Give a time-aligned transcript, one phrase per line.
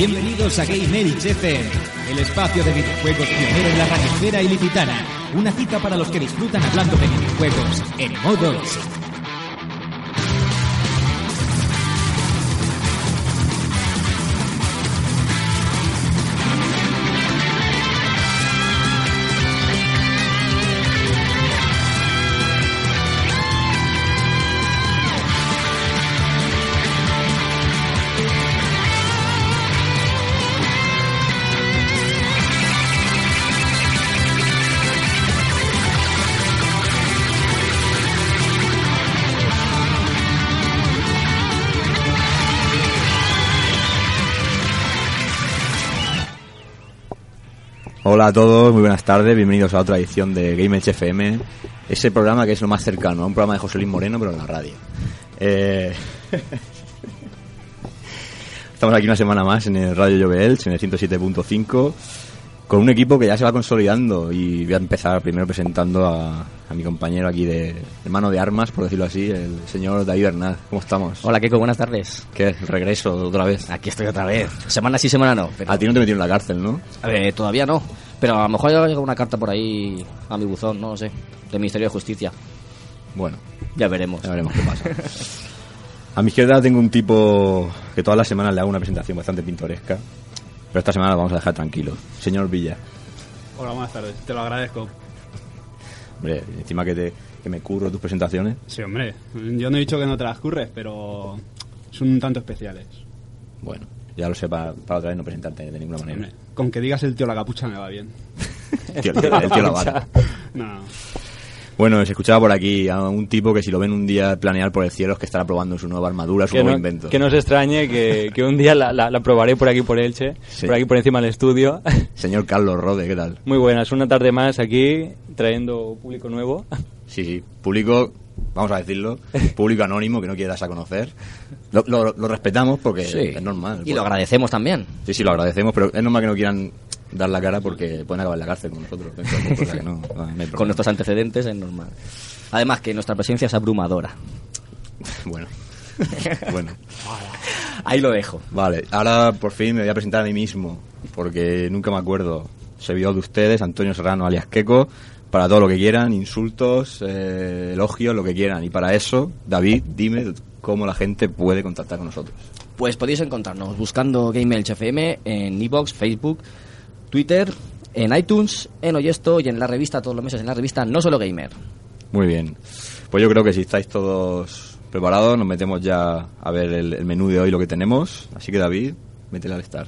[0.00, 1.70] Bienvenidos a Game Elch FM,
[2.10, 4.94] el espacio de videojuegos pionero en la radiosfera ilicitana.
[5.34, 8.50] Una cita para los que disfrutan hablando de videojuegos en modo
[48.12, 51.38] Hola a todos, muy buenas tardes, bienvenidos a otra edición de Game FM,
[51.88, 54.32] ese programa que es lo más cercano a un programa de José Luis Moreno, pero
[54.32, 54.72] en la radio.
[55.38, 55.92] Eh,
[58.74, 61.92] Estamos aquí una semana más en el Radio Llobelch, en el 107.5,
[62.70, 66.46] con un equipo que ya se va consolidando y voy a empezar primero presentando a,
[66.68, 70.22] a mi compañero aquí de, de mano de armas, por decirlo así, el señor David
[70.22, 70.56] Bernat.
[70.70, 71.18] ¿Cómo estamos?
[71.24, 72.28] Hola, Keiko, buenas tardes.
[72.32, 72.52] ¿Qué?
[72.52, 73.68] Regreso otra vez.
[73.70, 74.48] Aquí estoy otra vez.
[74.68, 75.50] Semana sí, semana no.
[75.58, 76.80] Pero, A ti no te metieron en la cárcel, ¿no?
[77.02, 77.82] A ver, todavía no.
[78.20, 80.96] Pero a lo mejor ha llegado una carta por ahí a mi buzón, no lo
[80.96, 81.10] sé.
[81.50, 82.30] Del Ministerio de Justicia.
[83.16, 83.36] Bueno,
[83.74, 84.22] Ya veremos.
[84.22, 84.84] Ya veremos qué pasa.
[86.14, 89.42] A mi izquierda tengo un tipo que todas las semanas le hago una presentación bastante
[89.42, 89.98] pintoresca,
[90.72, 91.96] pero esta semana lo vamos a dejar tranquilo.
[92.18, 92.76] Señor Villa,
[93.58, 94.14] Hola, buenas tardes.
[94.26, 94.88] Te lo agradezco.
[96.16, 98.56] hombre, encima que, te, que me curro tus presentaciones.
[98.66, 99.14] Sí, hombre.
[99.34, 101.38] Yo no he dicho que no te las curres, pero
[101.90, 102.86] son un tanto especiales.
[103.60, 103.86] Bueno,
[104.16, 106.16] ya lo sé para, para otra vez no presentarte de ninguna manera.
[106.16, 108.08] Hombre, con que digas el tío la capucha me va bien.
[109.02, 110.06] Tío, el tío, el tío la vara.
[110.54, 110.80] No.
[111.80, 114.70] Bueno, se escuchaba por aquí a un tipo que si lo ven un día planear
[114.70, 117.08] por el cielo es que estará probando su nueva armadura, su que nuevo no, invento.
[117.08, 119.98] que no se extrañe que, que un día la, la- la probaré por aquí por
[119.98, 120.66] Elche, Sí.
[120.66, 121.80] por aquí por encima del estudio.
[122.14, 123.38] Señor Carlos Rode, ¿qué tal?
[123.46, 126.66] Muy buenas, una tarde más aquí trayendo público nuevo.
[127.06, 128.12] Sí, sí, público,
[128.54, 129.18] vamos a decirlo,
[129.56, 131.08] público anónimo que no quiere darse a conocer.
[131.72, 133.18] Lo, lo- lo respetamos porque Sí.
[133.34, 133.80] es normal.
[133.86, 134.84] Y lo agradecemos también.
[135.06, 136.72] Sí, sí, lo agradecemos, pero es normal que no quieran
[137.12, 139.12] dar la cara porque pueden acabar en la cárcel con nosotros.
[139.16, 140.52] Entonces, cosa que no, no.
[140.56, 141.88] Con nuestros antecedentes es normal.
[142.52, 144.14] Además que nuestra presencia es abrumadora.
[145.24, 145.46] Bueno.
[146.52, 146.72] bueno.
[147.84, 148.40] Ahí lo dejo.
[148.50, 150.78] Vale, ahora por fin me voy a presentar a mí mismo,
[151.14, 152.48] porque nunca me acuerdo.
[152.78, 154.88] Servidor de ustedes, Antonio Serrano alias Queco,
[155.30, 158.64] para todo lo que quieran, insultos, eh, elogios, lo que quieran.
[158.64, 160.32] Y para eso, David, dime
[160.62, 162.34] cómo la gente puede contactar con nosotros.
[162.76, 166.38] Pues podéis encontrarnos buscando Game FM en iBox, Facebook,
[167.10, 167.52] Twitter,
[167.92, 171.02] en iTunes, en Oyesto y en la revista todos los meses en la revista No
[171.02, 171.50] Solo Gamer.
[172.12, 172.56] Muy bien.
[173.10, 177.28] Pues yo creo que si estáis todos preparados, nos metemos ya a ver el, menú
[177.28, 178.28] de hoy, lo que tenemos.
[178.34, 178.94] Así que David,
[179.30, 179.86] métele al estar.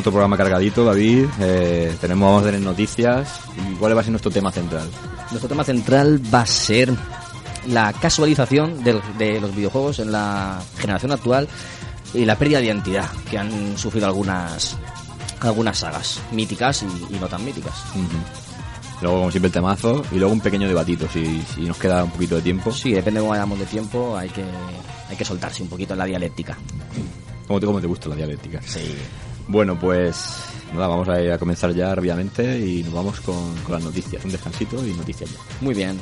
[0.00, 1.26] Otro programa cargadito, David.
[1.40, 3.40] Eh, tenemos, vamos a tener noticias.
[3.70, 4.88] ¿Y cuál va a ser nuestro tema central?
[5.30, 6.92] Nuestro tema central va a ser
[7.66, 11.48] la casualización del- de los videojuegos en la generación actual
[12.14, 14.76] y la pérdida de identidad que han sufrido algunas
[15.40, 17.74] algunas sagas míticas y, y no tan míticas.
[19.00, 22.10] Luego, como siempre, el temazo y luego un pequeño debatito, si, si nos queda un
[22.10, 22.72] poquito de tiempo.
[22.72, 24.42] Sí, depende de cómo vayamos de tiempo, hay que
[25.10, 26.56] hay que soltarse un poquito en la dialéctica.
[27.46, 28.60] ¿Cómo te, cómo te gusta la dialéctica?
[28.62, 28.96] Sí.
[29.48, 34.24] Bueno, pues nada, vamos a, comenzar ya rápidamente y nos vamos con, con las noticias.
[34.24, 35.38] Un descansito y noticias ya.
[35.60, 35.98] Muy bien.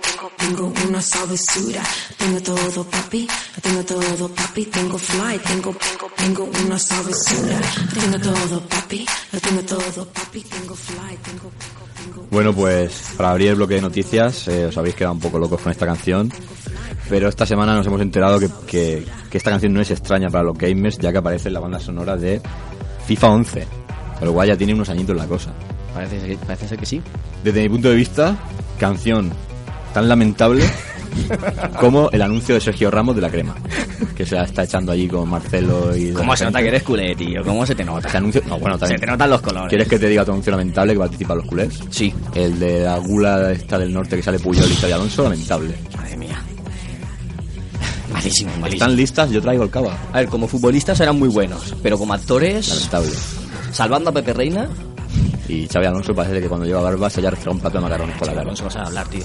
[0.00, 1.82] Tengo, tengo, tengo una sabrosura.
[2.10, 3.26] Lo tengo todo, papi.
[3.56, 4.64] Lo tengo todo, papi.
[4.66, 7.60] Tengo fly, tengo, tengo, tengo una sabrosura.
[7.94, 9.06] Lo tengo todo, papi.
[9.32, 10.40] Lo tengo todo, papi.
[10.42, 12.26] Tengo fly, tengo, tengo, tengo.
[12.30, 15.60] Bueno, pues para abrir el bloque de noticias, eh, os habéis quedado un poco locos
[15.60, 16.32] con esta canción.
[17.08, 20.44] Pero esta semana nos hemos enterado que, que- que esta canción no es extraña para
[20.44, 22.40] los gamers, ya que aparece en la banda sonora de
[23.06, 23.66] FIFA 11.
[24.18, 25.52] Con lo cual ya tiene unos añitos la cosa.
[25.92, 27.02] Parece, parece ser que sí.
[27.42, 28.36] Desde mi punto de vista,
[28.78, 29.30] canción
[29.94, 30.64] tan lamentable
[31.78, 33.54] como el anuncio de Sergio Ramos de la crema.
[34.16, 36.12] Que se la está echando allí con Marcelo y...
[36.12, 37.42] ¿Cómo se nota que eres culé, tío?
[37.44, 38.08] ¿Cómo se te nota?
[38.08, 38.42] Ese anuncio...
[38.46, 39.00] No, bueno, Se también...
[39.00, 39.68] te notan los colores.
[39.68, 41.80] ¿Quieres que te diga otro anuncio lamentable que participan los culés?
[41.90, 42.12] Sí.
[42.34, 45.74] El de la gula esta del norte que sale Puyol y Alonso, lamentable.
[45.96, 46.38] Madre mía.
[48.12, 48.66] Malísimo, malísimo.
[48.84, 49.30] ¿Están listas?
[49.30, 49.96] Yo traigo el cava.
[50.12, 53.12] A ver, como futbolistas eran muy buenos, pero como actores, Lamentable.
[53.72, 54.68] salvando a Pepe Reina,
[55.48, 58.26] Y Xavi Alonso parece que cuando lleva barba se haya un plato de macarrones por
[58.28, 58.44] la cara.
[58.46, 59.24] no se vas a hablar, tío.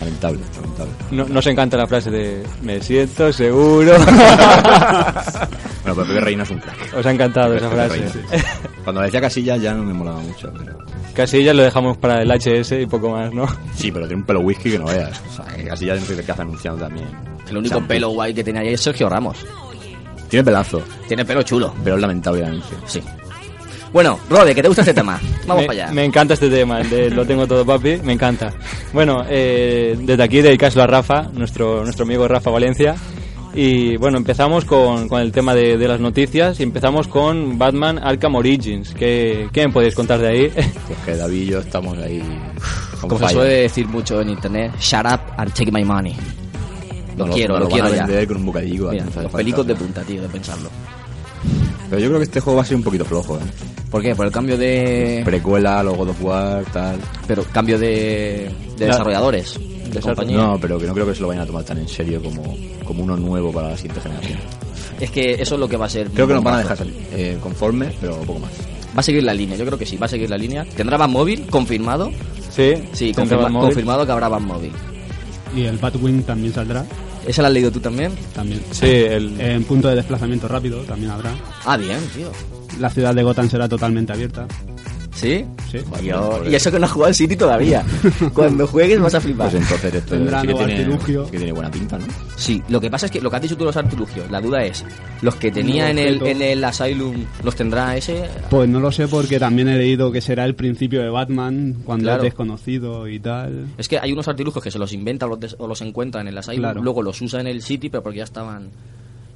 [0.00, 0.92] Lamentable, lamentable.
[1.10, 3.92] No, nos encanta la frase de me siento seguro.
[5.88, 6.94] Bueno, pero Pepe Reina es un crack.
[6.98, 8.12] Os ha encantado esa Pepe frase.
[8.30, 8.44] Reina.
[8.84, 10.76] Cuando decía Casillas ya no me molaba mucho, pero...
[11.14, 13.46] Casillas lo dejamos para el HS y poco más, ¿no?
[13.74, 15.18] Sí, pero tiene un pelo whisky que no veas.
[15.30, 17.06] O sea, que Casillas no sé qué hace anunciando también.
[17.48, 19.38] El único pelo guay que tenía ahí es Sergio Ramos.
[20.28, 21.72] Tiene pelazo, Tiene pelo chulo.
[21.82, 22.76] pero es lamentable el anuncio.
[22.84, 23.02] Sí.
[23.92, 25.18] Bueno, Rode, que te gusta este tema.
[25.46, 25.92] Vamos me, para allá.
[25.94, 28.52] me encanta este tema, de lo tengo todo papi, me encanta.
[28.92, 32.96] Bueno, eh, desde aquí dedicárselo a Rafa, nuestro, nuestro amigo Rafa Valencia.
[33.54, 37.98] Y bueno, empezamos con, con el tema de, de las noticias y empezamos con Batman
[37.98, 38.94] Arkham Origins.
[38.94, 40.52] ¿Qué, qué me podéis contar de ahí?
[40.86, 42.22] Pues que David y yo estamos ahí...
[43.00, 46.14] Como se suele decir mucho en internet, shut up and take my money.
[47.16, 48.06] Lo Nos quiero, nos lo, van a quiero ya.
[48.06, 48.90] vender con un bocadillo.
[48.90, 50.68] Mira, no los pelicos de punta, tío, de pensarlo.
[51.88, 53.40] Pero yo creo que este juego va a ser un poquito flojo, ¿eh?
[53.90, 54.14] ¿Por qué?
[54.14, 55.22] Por el cambio de...
[55.24, 56.96] Precuela, luego God of War, tal...
[57.26, 59.58] Pero cambio de, de La- desarrolladores,
[59.92, 60.36] de compañía.
[60.36, 62.42] No, pero que no creo que se lo vayan a tomar tan en serio como,
[62.84, 64.38] como uno nuevo para la siguiente generación.
[65.00, 66.08] Es que eso es lo que va a ser.
[66.10, 68.50] Creo que nos van a dejar salir eh, conformes, pero poco más.
[68.94, 70.66] Va a seguir la línea, yo creo que sí, va a seguir la línea.
[70.76, 71.46] ¿Tendrá Van móvil?
[71.48, 72.10] ¿Confirmado?
[72.50, 74.72] sí, Sí, confirma- confirmado que habrá Van móvil.
[75.56, 76.84] Y el Batwing también saldrá.
[77.26, 78.12] ¿Esa la has leído tú también?
[78.34, 78.62] También.
[78.70, 81.34] Sí, el, En punto de desplazamiento rápido también habrá.
[81.64, 82.30] Ah, bien, tío.
[82.78, 84.46] La ciudad de Gotham será totalmente abierta.
[85.14, 85.44] ¿Sí?
[85.70, 85.78] Sí.
[86.02, 87.84] Yo- y eso que no has jugado al City todavía.
[88.34, 89.50] Cuando juegues vas a flipar.
[89.50, 90.98] Pues entonces esto sí que, tiene,
[91.30, 92.04] que tiene buena pinta, ¿no?
[92.36, 94.40] Sí, lo que pasa es que lo que has dicho tú de los artilugios, la
[94.40, 94.84] duda es,
[95.22, 98.28] ¿los que tenía en el, en el Asylum los tendrá ese?
[98.50, 102.04] Pues no lo sé porque también he leído que será el principio de Batman cuando
[102.04, 102.18] Claro.
[102.22, 103.66] es desconocido y tal.
[103.76, 106.20] Es que hay unos artilugios que se los inventa o los, des- o los encuentra
[106.20, 106.82] en el Asylum, Claro.
[106.82, 108.68] luego los usa en el City, pero porque ya estaban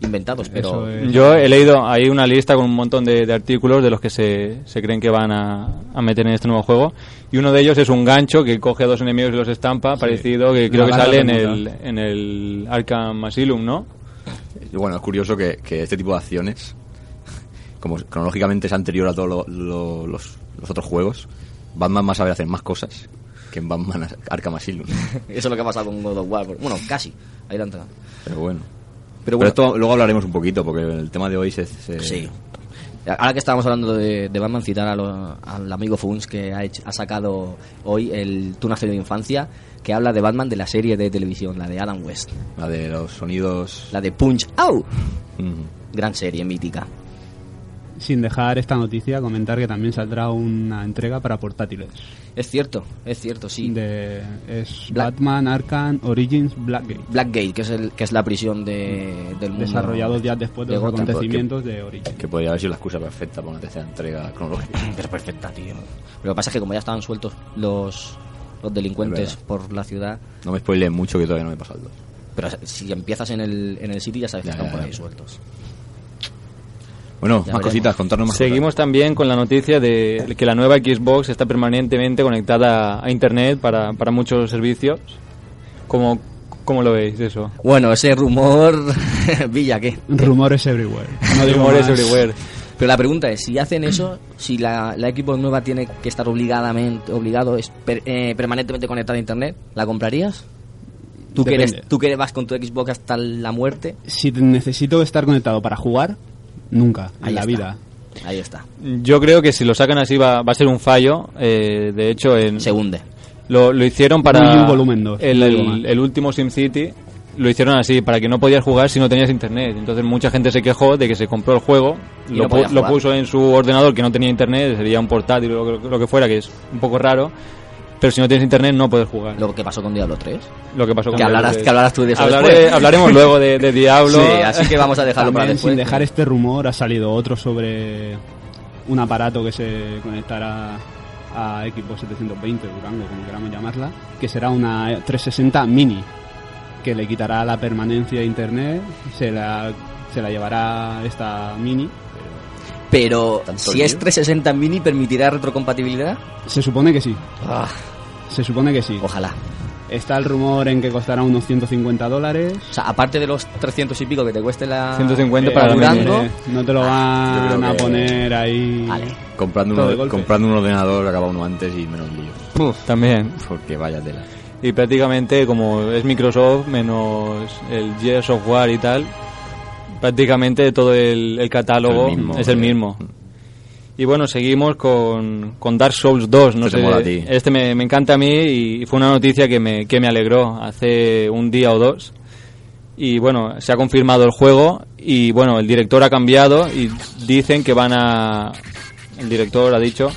[0.02, 0.48] inventados.
[0.48, 1.10] Pero es.
[1.12, 4.10] Yo he leído ahí una lista con un montón de, de artículos de los que
[4.10, 6.92] se, se creen que van a, a meter en este nuevo juego.
[7.30, 9.96] Y uno de ellos es un gancho que coge a dos enemigos y los estampa,
[9.96, 13.86] parecido que creo que sale en el, en el Arkham Asylum, ¿no?
[14.72, 16.74] Bueno, es curioso que, que este tipo de acciones,
[17.80, 21.28] como cronológicamente es anterior a todos lo- lo- los, los otros juegos,
[21.74, 23.08] Batman va a saber hacer más cosas
[23.50, 24.86] que en Batman Arkham Asylum.
[25.28, 26.46] eso es lo que ha pasado con God of War.
[26.58, 27.12] Bueno, casi.
[27.48, 27.86] Ahí la entrada.
[28.24, 28.60] Pero bueno.
[29.24, 31.64] Pero esto luego hablaremos un poquito, porque el tema de hoy se...
[31.66, 32.28] se- Sí.
[33.04, 36.62] Ahora que estábamos hablando de, de Batman, citar a lo- al amigo Funs que ha,
[36.62, 39.48] hecho- ha sacado hoy el Tu nacido de infancia,
[39.82, 42.88] que habla de Batman de la serie de televisión, la de Adam West, La de
[42.88, 43.88] los sonidos...
[43.90, 44.86] la de Punch Out.
[45.38, 45.94] Mm.
[45.96, 46.86] Gran serie, mítica.
[48.02, 51.88] Sin dejar esta noticia, comentar que también saldrá una entrega para portátiles.
[52.36, 53.70] Es cierto, es cierto, sí.
[53.70, 57.00] De, es Black- Batman Arkham Origins Blackgate.
[57.08, 59.66] Blackgate, que es, el, que es la prisión de, del mundo.
[59.66, 61.04] Desarrollado ya después de, de los Gotham.
[61.08, 62.16] acontecimientos de Origins.
[62.18, 64.78] Que podría haber sido la excusa perfecta para una tercera entrega cronológica.
[64.96, 65.74] Pero perfecta, tío.
[65.74, 68.16] Pero lo que pasa es que como ya estaban sueltos los,
[68.62, 71.78] los delincuentes por la ciudad, No me spoilees mucho que todavía no me he pasado
[71.80, 71.92] el 2.
[72.34, 74.86] pero si empiezas en el, en el City ya sabes que están ya, por ya.
[74.86, 75.38] ahí sueltos.
[77.22, 77.62] Bueno, Ya más veremos.
[77.62, 82.22] cositas, contarnos más Seguimos también con la noticia de que la nueva Xbox está permanentemente
[82.22, 85.00] conectada a Internet para, para muchos servicios.
[85.86, 86.18] ¿Cómo,
[86.64, 87.50] ¿Cómo lo veis eso?
[87.64, 88.76] Bueno, ese rumor...
[89.50, 89.96] Villa, ¿qué?
[90.08, 91.08] Rumores everywhere.
[91.38, 91.98] No Rumores más.
[91.98, 92.32] everywhere.
[92.78, 96.28] Pero la pregunta es, si hacen eso, si la, la Xbox nueva tiene que estar
[96.28, 100.44] obligadamente, obligado, es per- eh, permanentemente conectada a Internet, ¿la comprarías?
[101.34, 103.94] ¿Tú que, eres, ¿Tú que vas con tu Xbox hasta la muerte?
[104.06, 106.16] Si necesito estar conectado para jugar,
[106.72, 107.46] nunca en Ahí la está.
[107.46, 107.76] vida.
[108.26, 108.64] Ahí está.
[109.02, 111.28] Yo creo que si lo sacan así va, va a ser un fallo.
[111.38, 113.00] eh, de hecho, en, Se hunde.
[113.48, 116.90] lo, lo hicieron para volumen dos, el, el- el último SimCity.
[117.38, 119.74] Lo hicieron así, para que no podías jugar si no tenías internet.
[119.78, 121.96] Entonces mucha gente se quejó de que se compró el juego,
[122.28, 125.78] lo, no lo puso en su ordenador que no tenía internet, sería un portátil o
[125.78, 127.32] lo que fuera, que es un poco raro.
[128.02, 129.36] Pero si no tienes internet no puedes jugar.
[129.38, 130.38] Lo que pasó con Diablo 3.
[130.76, 131.62] Lo que pasó con Que Diablo hablarás- 3.
[131.62, 132.72] que hablarás tú de eso Hablaré- después.
[132.72, 134.18] Hablaremos luego de, de Diablo.
[134.18, 135.70] Sí, así que vamos a dejarlo para También, después.
[135.72, 138.16] sin dejar este rumor, ha salido otro sobre
[138.88, 140.72] un aparato que se conectará
[141.36, 143.90] a Xbox 720 Durango, como queramos llamarla,
[144.20, 146.02] que será una 360 mini,
[146.82, 148.82] que le quitará la permanencia a internet,
[149.16, 149.70] se la,
[150.12, 151.88] se la llevará esta mini.
[152.92, 153.86] Pero ¿Tanto si lío?
[153.86, 156.16] es 360 mini, ¿permitirá retrocompatibilidad?
[156.46, 157.16] Se supone que sí,
[157.48, 157.66] Ah,
[158.28, 159.00] se supone que sí.
[159.02, 159.32] ojalá.
[159.88, 162.54] Está el rumor en que costará unos 150 dólares.
[162.70, 164.94] O sea, aparte de los 300 y pico que te cueste la...
[164.96, 166.30] 150 Eh, para la Durango, mini.
[166.48, 168.86] no te lo yo van a que- poner ahí.
[168.88, 169.04] Vale.
[169.36, 172.72] Comprando, uno, comprando un ordenador acaba uno antes y menos lío.
[172.86, 173.32] También.
[173.46, 174.22] Porque vaya tela.
[174.62, 179.04] Y prácticamente, como es Microsoft, menos el Gears Software y tal,
[180.02, 182.98] prácticamente todo el, el catálogo Es el mismo, es el mismo.
[183.96, 186.56] Y bueno, seguimos con, con Dark Souls 2.
[186.56, 187.24] No Este te sé.
[187.28, 190.60] Este me, me encanta a mí y fue una noticia que me, que me alegró
[190.60, 192.12] hace un día o dos.
[192.96, 196.90] Y bueno, se ha confirmado el juego y bueno, el director ha cambiado y
[197.24, 198.50] dicen que van a...
[199.20, 200.10] El director ha dicho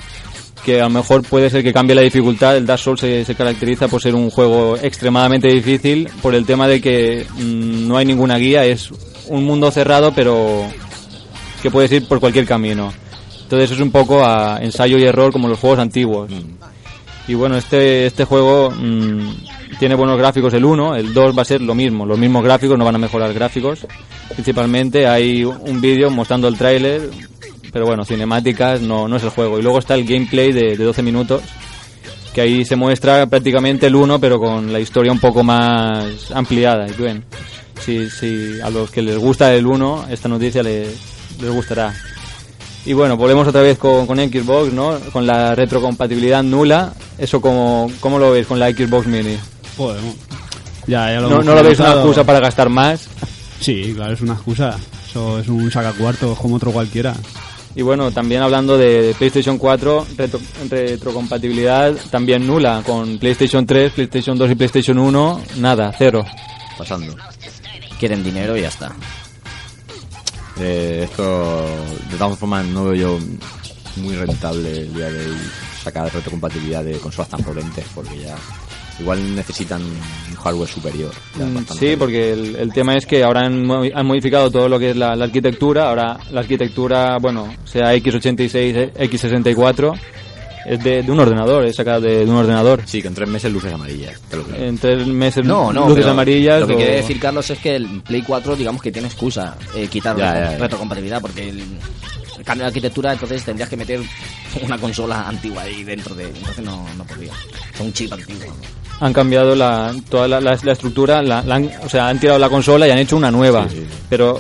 [0.65, 2.58] que a lo mejor puede ser que cambie la dificultad.
[2.58, 6.68] El Dark Souls se, se caracteriza por ser un juego extremadamente difícil por el tema
[6.68, 8.92] de que mm, no hay ninguna guía, es
[9.29, 10.67] un mundo cerrado pero
[11.62, 12.94] que puedes ir por cualquier camino.
[13.44, 16.32] Entonces es un poco a ensayo y error como los juegos antiguos.
[17.27, 21.46] Y bueno, este, este juego mm, tiene buenos gráficos el 1, el 2 va a
[21.46, 23.88] ser lo mismo, los mismos gráficos, no van a mejorar gráficos.
[24.34, 27.10] Principalmente hay un vídeo mostrando el tráiler,
[27.72, 29.60] pero bueno, cinemáticas no, no es el juego.
[29.60, 31.41] Y luego está el gameplay de, de 12 minutos,
[32.36, 36.86] que ahí se muestra prácticamente el 1, pero con la historia un poco más ampliada.
[36.86, 37.24] Y bien,
[37.80, 40.89] si, si a los que les gusta el 1, esta noticia les,
[41.39, 41.94] les gustará.
[42.86, 45.00] Y bueno, volvemos otra vez con, con Xbox, ¿no?
[45.13, 46.92] Con la retrocompatibilidad nula.
[47.18, 49.38] ¿Eso cómo, cómo lo veis con la Xbox Mini?
[49.77, 50.01] Joder.
[50.88, 53.08] Ya, ya lo ¿No, no lo veis una excusa para gastar más?
[53.62, 54.77] Sí, claro, es una excusa.
[55.08, 57.15] Eso es un sacacuartos como otro cualquiera.
[57.75, 60.39] Y bueno, también hablando de PlayStation 4, retro-
[60.70, 62.82] retrocompatibilidad también nula.
[62.86, 66.25] Con PlayStation 3, PlayStation 2 y PlayStation 1, nada, cero.
[66.77, 67.15] Pasando.
[68.00, 68.94] Quieren dinero y ya está.
[70.60, 71.65] Eh, esto,
[72.12, 73.20] de todas formas, no veo yo
[73.98, 75.38] muy rentable el día de hoy
[75.84, 78.36] sacar retrocompatibilidad de consolas tan potentes porque ya
[79.00, 81.12] igual necesitan un hardware superior.
[81.36, 81.74] Mm.
[81.78, 84.92] Sí, porque el, el tema es que ahora han, mo- han modificado todo lo que
[84.92, 85.90] es la, la arquitectura.
[85.90, 90.00] Ahora la arquitectura, bueno, sea x86, eh, x64,
[90.68, 92.82] es de, de un ordenador, es sacada de, de un ordenador.
[92.86, 94.20] Sí, que en tres meses luces amarillas.
[94.30, 94.64] te lo creo.
[94.66, 96.62] En tres meses No, no, luces amarillas.
[96.62, 99.58] Lo que o- quiere decir Carlos es que el Play 4, digamos que tiene excusa
[99.75, 100.58] eh, quitar Ya, retro- ya, ya.
[100.58, 104.00] retrocompatibilidad, porque el, el cambio de arquitectura, entonces tendrías que meter
[104.64, 106.25] una consola antigua ahí dentro de.
[106.30, 107.32] Entonces no, no podría.
[107.34, 108.46] O sea, un chip antiguo.
[108.46, 108.85] ¿no?
[109.00, 112.50] Han cambiado la, toda la, la- la estructura, la- han- o sea, han tirado la
[112.50, 113.68] consola y han hecho una nueva.
[113.70, 113.86] Sí, sí.
[114.10, 114.40] Pero,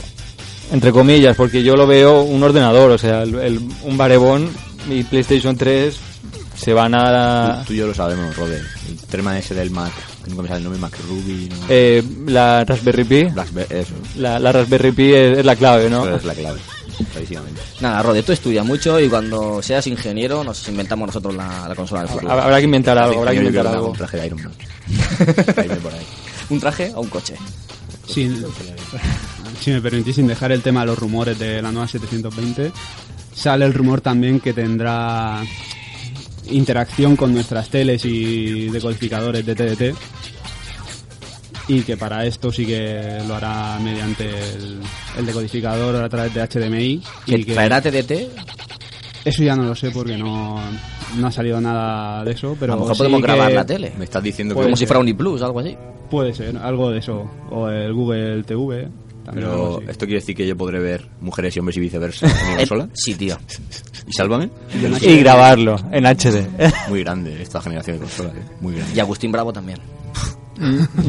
[0.71, 4.49] entre comillas, porque yo lo veo un ordenador, o sea, el- el- un barebón
[4.89, 5.95] y PlayStation 3
[6.55, 7.59] se van a...
[7.61, 8.61] Tú, tú y yo lo sabemos, Rode.
[8.87, 9.91] El tema ese del Mac,
[10.23, 11.55] que nunca me sale el nombre, Mac Ruby, ¿no?
[11.69, 13.27] eh, la Raspberry Pi,
[13.69, 13.93] eso.
[14.17, 16.05] la, la Raspberry Pi es, es la clave, ¿no?
[16.05, 16.59] Eso es la clave,
[17.11, 17.61] clarísimamente.
[17.81, 22.01] Nada, Rode, tú estudia mucho y cuando seas ingeniero nos inventamos nosotros la, la consola
[22.01, 22.31] del futuro.
[22.31, 24.53] Habrá que inventar algo, habrá que inventar un traje de Iron Man.
[25.55, 26.05] Caíme por ahí.
[26.49, 27.35] ¿Un traje o un coche?
[28.07, 28.29] Si,
[29.61, 32.71] si me permitís, sin dejar el tema de los rumores de la nueva 720,
[33.33, 35.41] sale el rumor también que tendrá
[36.49, 39.97] interacción con nuestras teles y decodificadores de TDT
[41.67, 44.79] y que para esto sí que lo hará mediante el,
[45.17, 48.11] el decodificador a través de HDMI ¿Que y que traerá TDT?
[49.25, 50.59] eso ya no lo sé porque no,
[51.17, 53.91] no ha salido nada de eso pero a lo mejor sí podemos grabar la tele.
[53.97, 54.69] Me estás diciendo Puede que...
[54.71, 55.75] Como si fuera un iPlus, algo así.
[56.09, 58.87] puede ser algo de eso o el Google TV
[59.25, 62.33] también Pero esto quiere decir que yo podré ver mujeres y hombres y viceversa en
[62.49, 62.89] mi Eh, consola.
[62.93, 63.35] sí, tío.
[64.07, 64.51] ¿Y sálvame?
[65.01, 66.47] Y grabarlo en HD.
[66.89, 68.93] Muy grande esta generación de consolas, eh, muy grande.
[68.95, 69.79] Y Agustín Bravo también.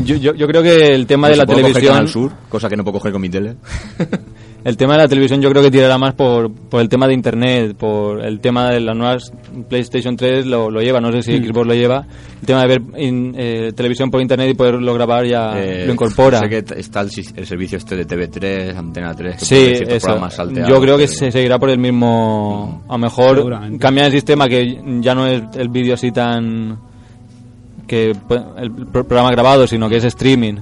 [0.04, 1.94] Yo, yo, yo creo que el tema de la puedo coger televisión...
[1.94, 3.56] Canal Sur, cosa que no puedo coger con mi tele.
[4.64, 7.14] El tema de la televisión yo creo que tirará más por, por el tema de
[7.14, 9.32] internet, por el tema de las nuevas
[9.68, 12.04] PlayStation 3 lo, lo lleva, no sé si Xbox lo lleva.
[12.40, 15.92] El tema de ver in- eh, televisión por internet y poderlo grabar ya Eh, lo
[15.92, 16.40] incorpora.
[16.40, 20.04] Sé que está el, el servicio este de TV3, Antena 3, que Sí, eso.
[20.06, 22.82] programas salteados, Yo creo que pero- se seguirá por el mismo.
[22.88, 26.76] A lo mejor cambian el sistema que ya no es el vídeo así tan.
[27.86, 30.54] Que el pro- programa grabado, sino que es streaming.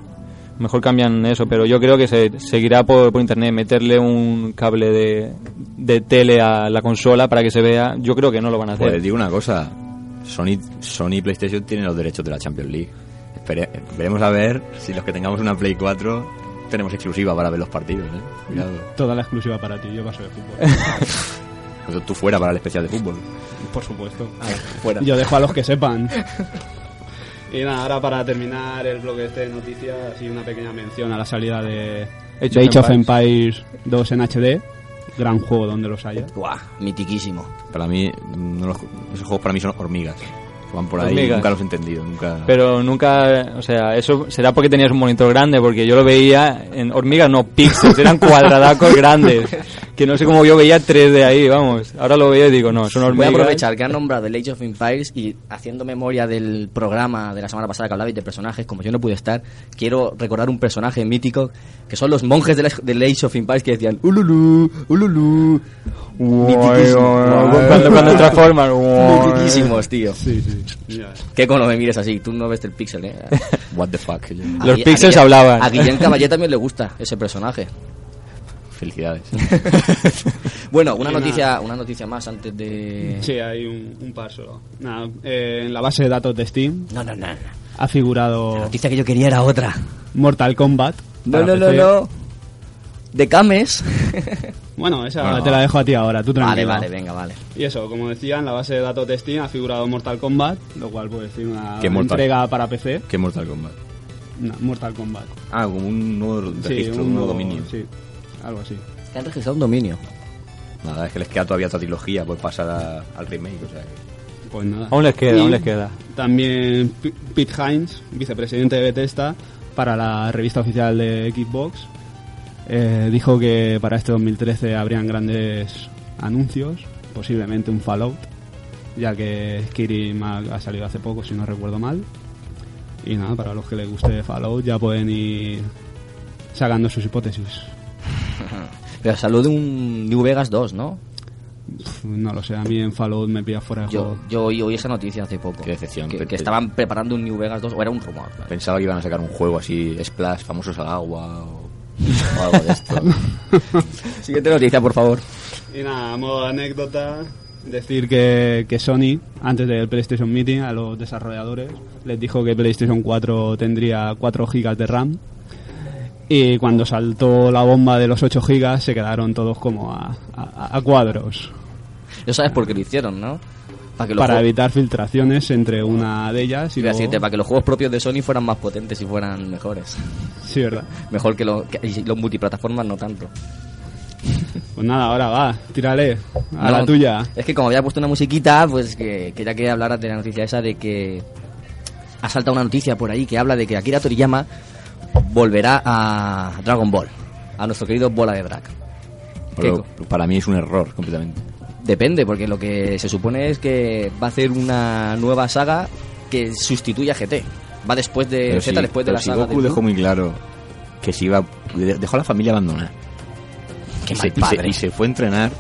[0.59, 3.53] Mejor cambian eso, pero yo creo que se seguirá por, por internet.
[3.53, 5.33] Meterle un cable de,
[5.77, 7.97] de tele a la consola para que se vea.
[7.99, 8.89] Yo creo que no lo van a hacer.
[8.91, 9.69] Pues digo una cosa,
[10.25, 12.91] Sony, Sony y PlayStation tienen los derechos de la Champions League.
[13.45, 17.59] Espere- veremos a ver si los que tengamos una Play 4 tenemos exclusiva para ver
[17.59, 18.21] los partidos, ¿eh?
[18.47, 18.71] Cuidado.
[18.97, 22.97] toda la exclusiva para ti yo paso de fútbol tú fuera para el especial de
[22.99, 23.15] fútbol.
[23.73, 24.27] por supuesto
[24.83, 25.01] Fuera.
[25.03, 26.09] Yo dejo a los que sepan.
[27.55, 31.19] y nada, ahora para terminar el bloque este de noticias, así una pequeña mención a
[31.19, 32.03] la salida de
[32.41, 33.59] Age de of Age of Empires.
[33.59, 34.63] Empires 2 en HD.
[35.17, 36.27] Gran juego donde los haya.
[36.35, 37.47] Guau, mitiquísimo.
[37.73, 38.79] Para mí, no los-
[39.15, 40.17] esos juegos para mí son hormigas.
[40.75, 41.37] Van por ahí, Hormigas.
[41.39, 42.39] nunca los he entendido, nunca...
[42.47, 46.67] Pero nunca, o sea, eso será porque tenías un monitor grande, porque yo lo veía
[46.73, 49.49] en hormigas, no píxeles, eran cuadradacos grandes.
[49.95, 51.95] Que no sé cómo yo veía tres de ahí, vamos.
[51.99, 53.29] Ahora lo veo y digo, no, son Voy a hormigas.
[53.35, 57.49] aprovechar que han nombrado el Age of Empires y haciendo memoria del programa de la
[57.49, 59.43] semana pasada que hablabais de personajes, como yo no pude estar,
[59.77, 61.51] quiero recordar un personaje mítico
[61.89, 65.61] que son los monjes del, del Age of Empires que decían Ululu, Ululu.
[66.19, 67.25] Mitiquísimo.
[67.69, 68.71] Cuando, cuando transforman.
[69.27, 70.15] Mitiquísimos, tío.
[70.15, 70.63] Sí, sí.
[71.35, 73.15] Que cuando me mires así, tú no ves el pixel, eh.
[73.77, 74.25] What the fuck.
[74.61, 75.63] A Los Gui- a Guillem- hablaban.
[75.63, 77.67] A Guillem Caballé también le gusta ese personaje.
[78.79, 79.23] Felicidades.
[80.71, 83.19] Bueno, una Y noticia, una noticia más antes de.
[83.21, 84.61] Sí, hay un, un par solo.
[84.81, 87.27] Nada, eh, en la base de datos de Steam No, no, no.
[87.29, 87.33] no.
[87.79, 89.73] ha La figurado noticia que yo quería era otra.
[90.15, 90.97] Mortal Kombat.
[91.27, 91.77] No, para no, no, PC.
[93.15, 93.83] De Cames.
[94.77, 95.41] Bueno, esa Bueno.
[95.45, 96.69] te la dejo a ti ahora, tú Vale, tranquilo.
[96.69, 97.35] vale, venga, vale.
[97.55, 100.59] Y eso, como decía, en la base de datos de Steam ha figurado Mortal Kombat,
[100.81, 103.03] lo cual puede decir una entrega para PC.
[103.09, 103.71] ¿Qué Mortal Kombat?
[104.41, 105.27] No, Mortal Kombat.
[105.53, 107.63] Ah, como un nuevo Sí, registro, un nuevo dominio.
[107.71, 107.85] Sí,
[108.43, 108.77] algo así.
[109.13, 109.97] Que han registrado un dominio.
[110.83, 113.81] Nada, es que les queda todavía otra trilogía por pasar a- al remake, o sea
[113.81, 114.49] que...
[114.51, 114.89] Pues nada.
[114.91, 115.89] Aún les queda, Y aún les queda.
[116.17, 116.93] También
[117.33, 119.37] Pete Hines, vicepresidente de Bethesda,
[119.77, 121.87] para la revista oficial de Xbox,
[122.69, 126.81] eh, dijo que para este 2013 habrían grandes anuncios,
[127.13, 128.17] posiblemente un Fallout,
[128.97, 132.03] ya que Skyrim ha, ha salido hace poco, si no recuerdo mal.
[133.07, 135.61] Y nada, para los que les guste Fallout ya pueden ir
[136.55, 137.63] sacando sus hipótesis.
[139.03, 140.99] Pero salió de un New Vegas 2, ¿no?
[142.05, 144.19] No lo sé, a mí en Fallout me pilla fuera de Yo, juego.
[144.29, 145.63] yo oí, oí esa noticia hace poco.
[145.63, 146.09] Qué decepción.
[146.09, 148.29] Que, estaban preparando un New Vegas 2, o era un rumor.
[148.31, 148.49] claro.
[148.49, 151.64] Pensaba que iban a sacar un juego así, Splash, famosos al agua o,
[152.39, 152.95] o algo de esto.
[154.23, 155.19] Siguiente noticia, por favor.
[155.75, 157.19] Y nada, a modo de anécdota,
[157.67, 161.71] decir que, que Sony, antes del PlayStation Meeting, a los desarrolladores,
[162.05, 165.19] les dijo que PlayStation 4 tendría 4 GB de RAM.
[166.29, 170.77] Y cuando saltó la bomba de los 8 GB, se quedaron todos como a, a-
[170.77, 171.51] a cuadros.
[172.27, 173.39] Ya sabes por qué lo hicieron, ¿no?
[173.97, 177.31] Para que los, Para juegos, evitar filtraciones entre una de ellas y luego- decirte, para
[177.31, 179.97] que los juegos propios de Sony fueran más potentes y fueran mejores.
[180.45, 180.83] Sí, verdad.
[181.11, 183.29] Mejor que, lo- que- los multiplataformas no tanto.
[184.75, 186.19] Pues nada, ahora va, tírale
[186.59, 187.23] a No, la tuya.
[187.37, 190.45] Es que como había puesto una musiquita, pues que quería que hablaras de la noticia
[190.45, 191.23] esa de que
[192.23, 194.47] ha saltado una noticia por ahí que habla de que Akira Toriyama
[195.33, 197.09] volverá a Dragon Ball,
[197.59, 198.63] a nuestro querido Bola de Drag.
[199.57, 201.41] Pero para mí es un error completamente.
[201.85, 205.87] Depende, porque lo que se supone es que va a hacer una nueva saga
[206.31, 207.43] que sustituya a GT.
[207.89, 210.33] Va después de Pero Z, después de la si saga Goku de dejó muy claro
[211.03, 211.45] que se iba...
[211.75, 212.91] de- Dejó a la familia abandonada.
[214.07, 214.69] Qué y, mal se, y, se, padre.
[214.69, 215.53] y se fue a entrenar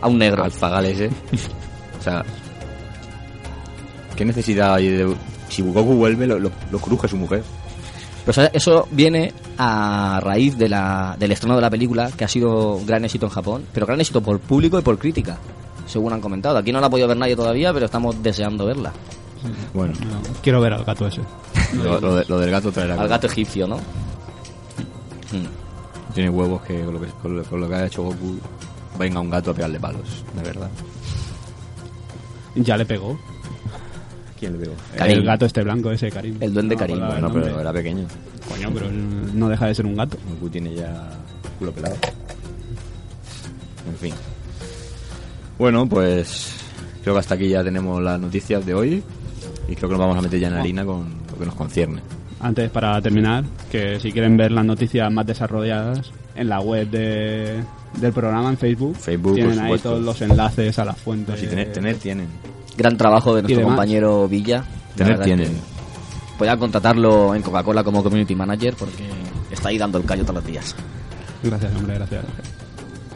[0.00, 0.44] a un negro.
[0.44, 1.08] al zagal ese.
[1.08, 2.24] o sea...
[4.14, 5.14] ¿Qué necesidad hay de...
[5.48, 7.42] Si Goku vuelve, lo, lo, lo cruje su mujer.
[8.26, 8.50] Pero ¿sabes?
[8.54, 12.84] eso viene a raíz de la, del estreno de la película, que ha sido un
[12.84, 15.38] gran éxito en Japón, pero gran éxito por público y por crítica,
[15.86, 16.58] según han comentado.
[16.58, 18.92] Aquí no la ha podido ver nadie todavía, pero estamos deseando verla.
[19.72, 21.20] Bueno, No, quiero ver al gato ese.
[21.76, 23.00] lo, lo de- lo del gato traerá.
[23.00, 23.76] Al gato egipcio, ¿no?
[23.76, 26.12] Mm.
[26.14, 28.38] Tiene huevos que con lo que, con lo, con lo que ha hecho Goku
[28.98, 30.68] venga un gato a pegarle palos, de verdad.
[32.56, 33.16] Ya le pegó.
[34.38, 34.74] ¿Quién le pegó?
[34.96, 35.18] Karim.
[35.18, 36.36] El gato este blanco, ese Karim.
[36.40, 36.98] El duende No, Karim.
[36.98, 38.06] Bueno, pero era pequeño.
[38.48, 40.16] Coño, pero él no deja de ser un gato.
[40.28, 41.08] Goku tiene ya
[41.58, 41.96] culo pelado.
[43.88, 44.14] En fin.
[45.58, 46.54] Bueno, pues
[47.02, 49.02] creo que hasta aquí ya tenemos las noticias de hoy
[49.68, 52.00] y creo que nos vamos a meter ya en harina con lo que nos concierne.
[52.40, 57.62] Antes, para terminar, que si quieren ver las noticias más desarrolladas en la web de,
[57.98, 61.34] del programa en Facebook, Facebook, tienen ahí todos los enlaces a las fuentes.
[61.34, 62.28] No, si tener, tener tienen.
[62.76, 64.58] Gran trabajo de nuestro compañero Villa.
[64.58, 65.48] La Tener verdad tienen.
[65.54, 65.60] que
[66.38, 69.04] Voy a contratarlo en Coca-Cola como community manager porque
[69.50, 70.74] está ahí dando el callo todos los días.
[71.42, 72.24] Gracias, hombre, gracias.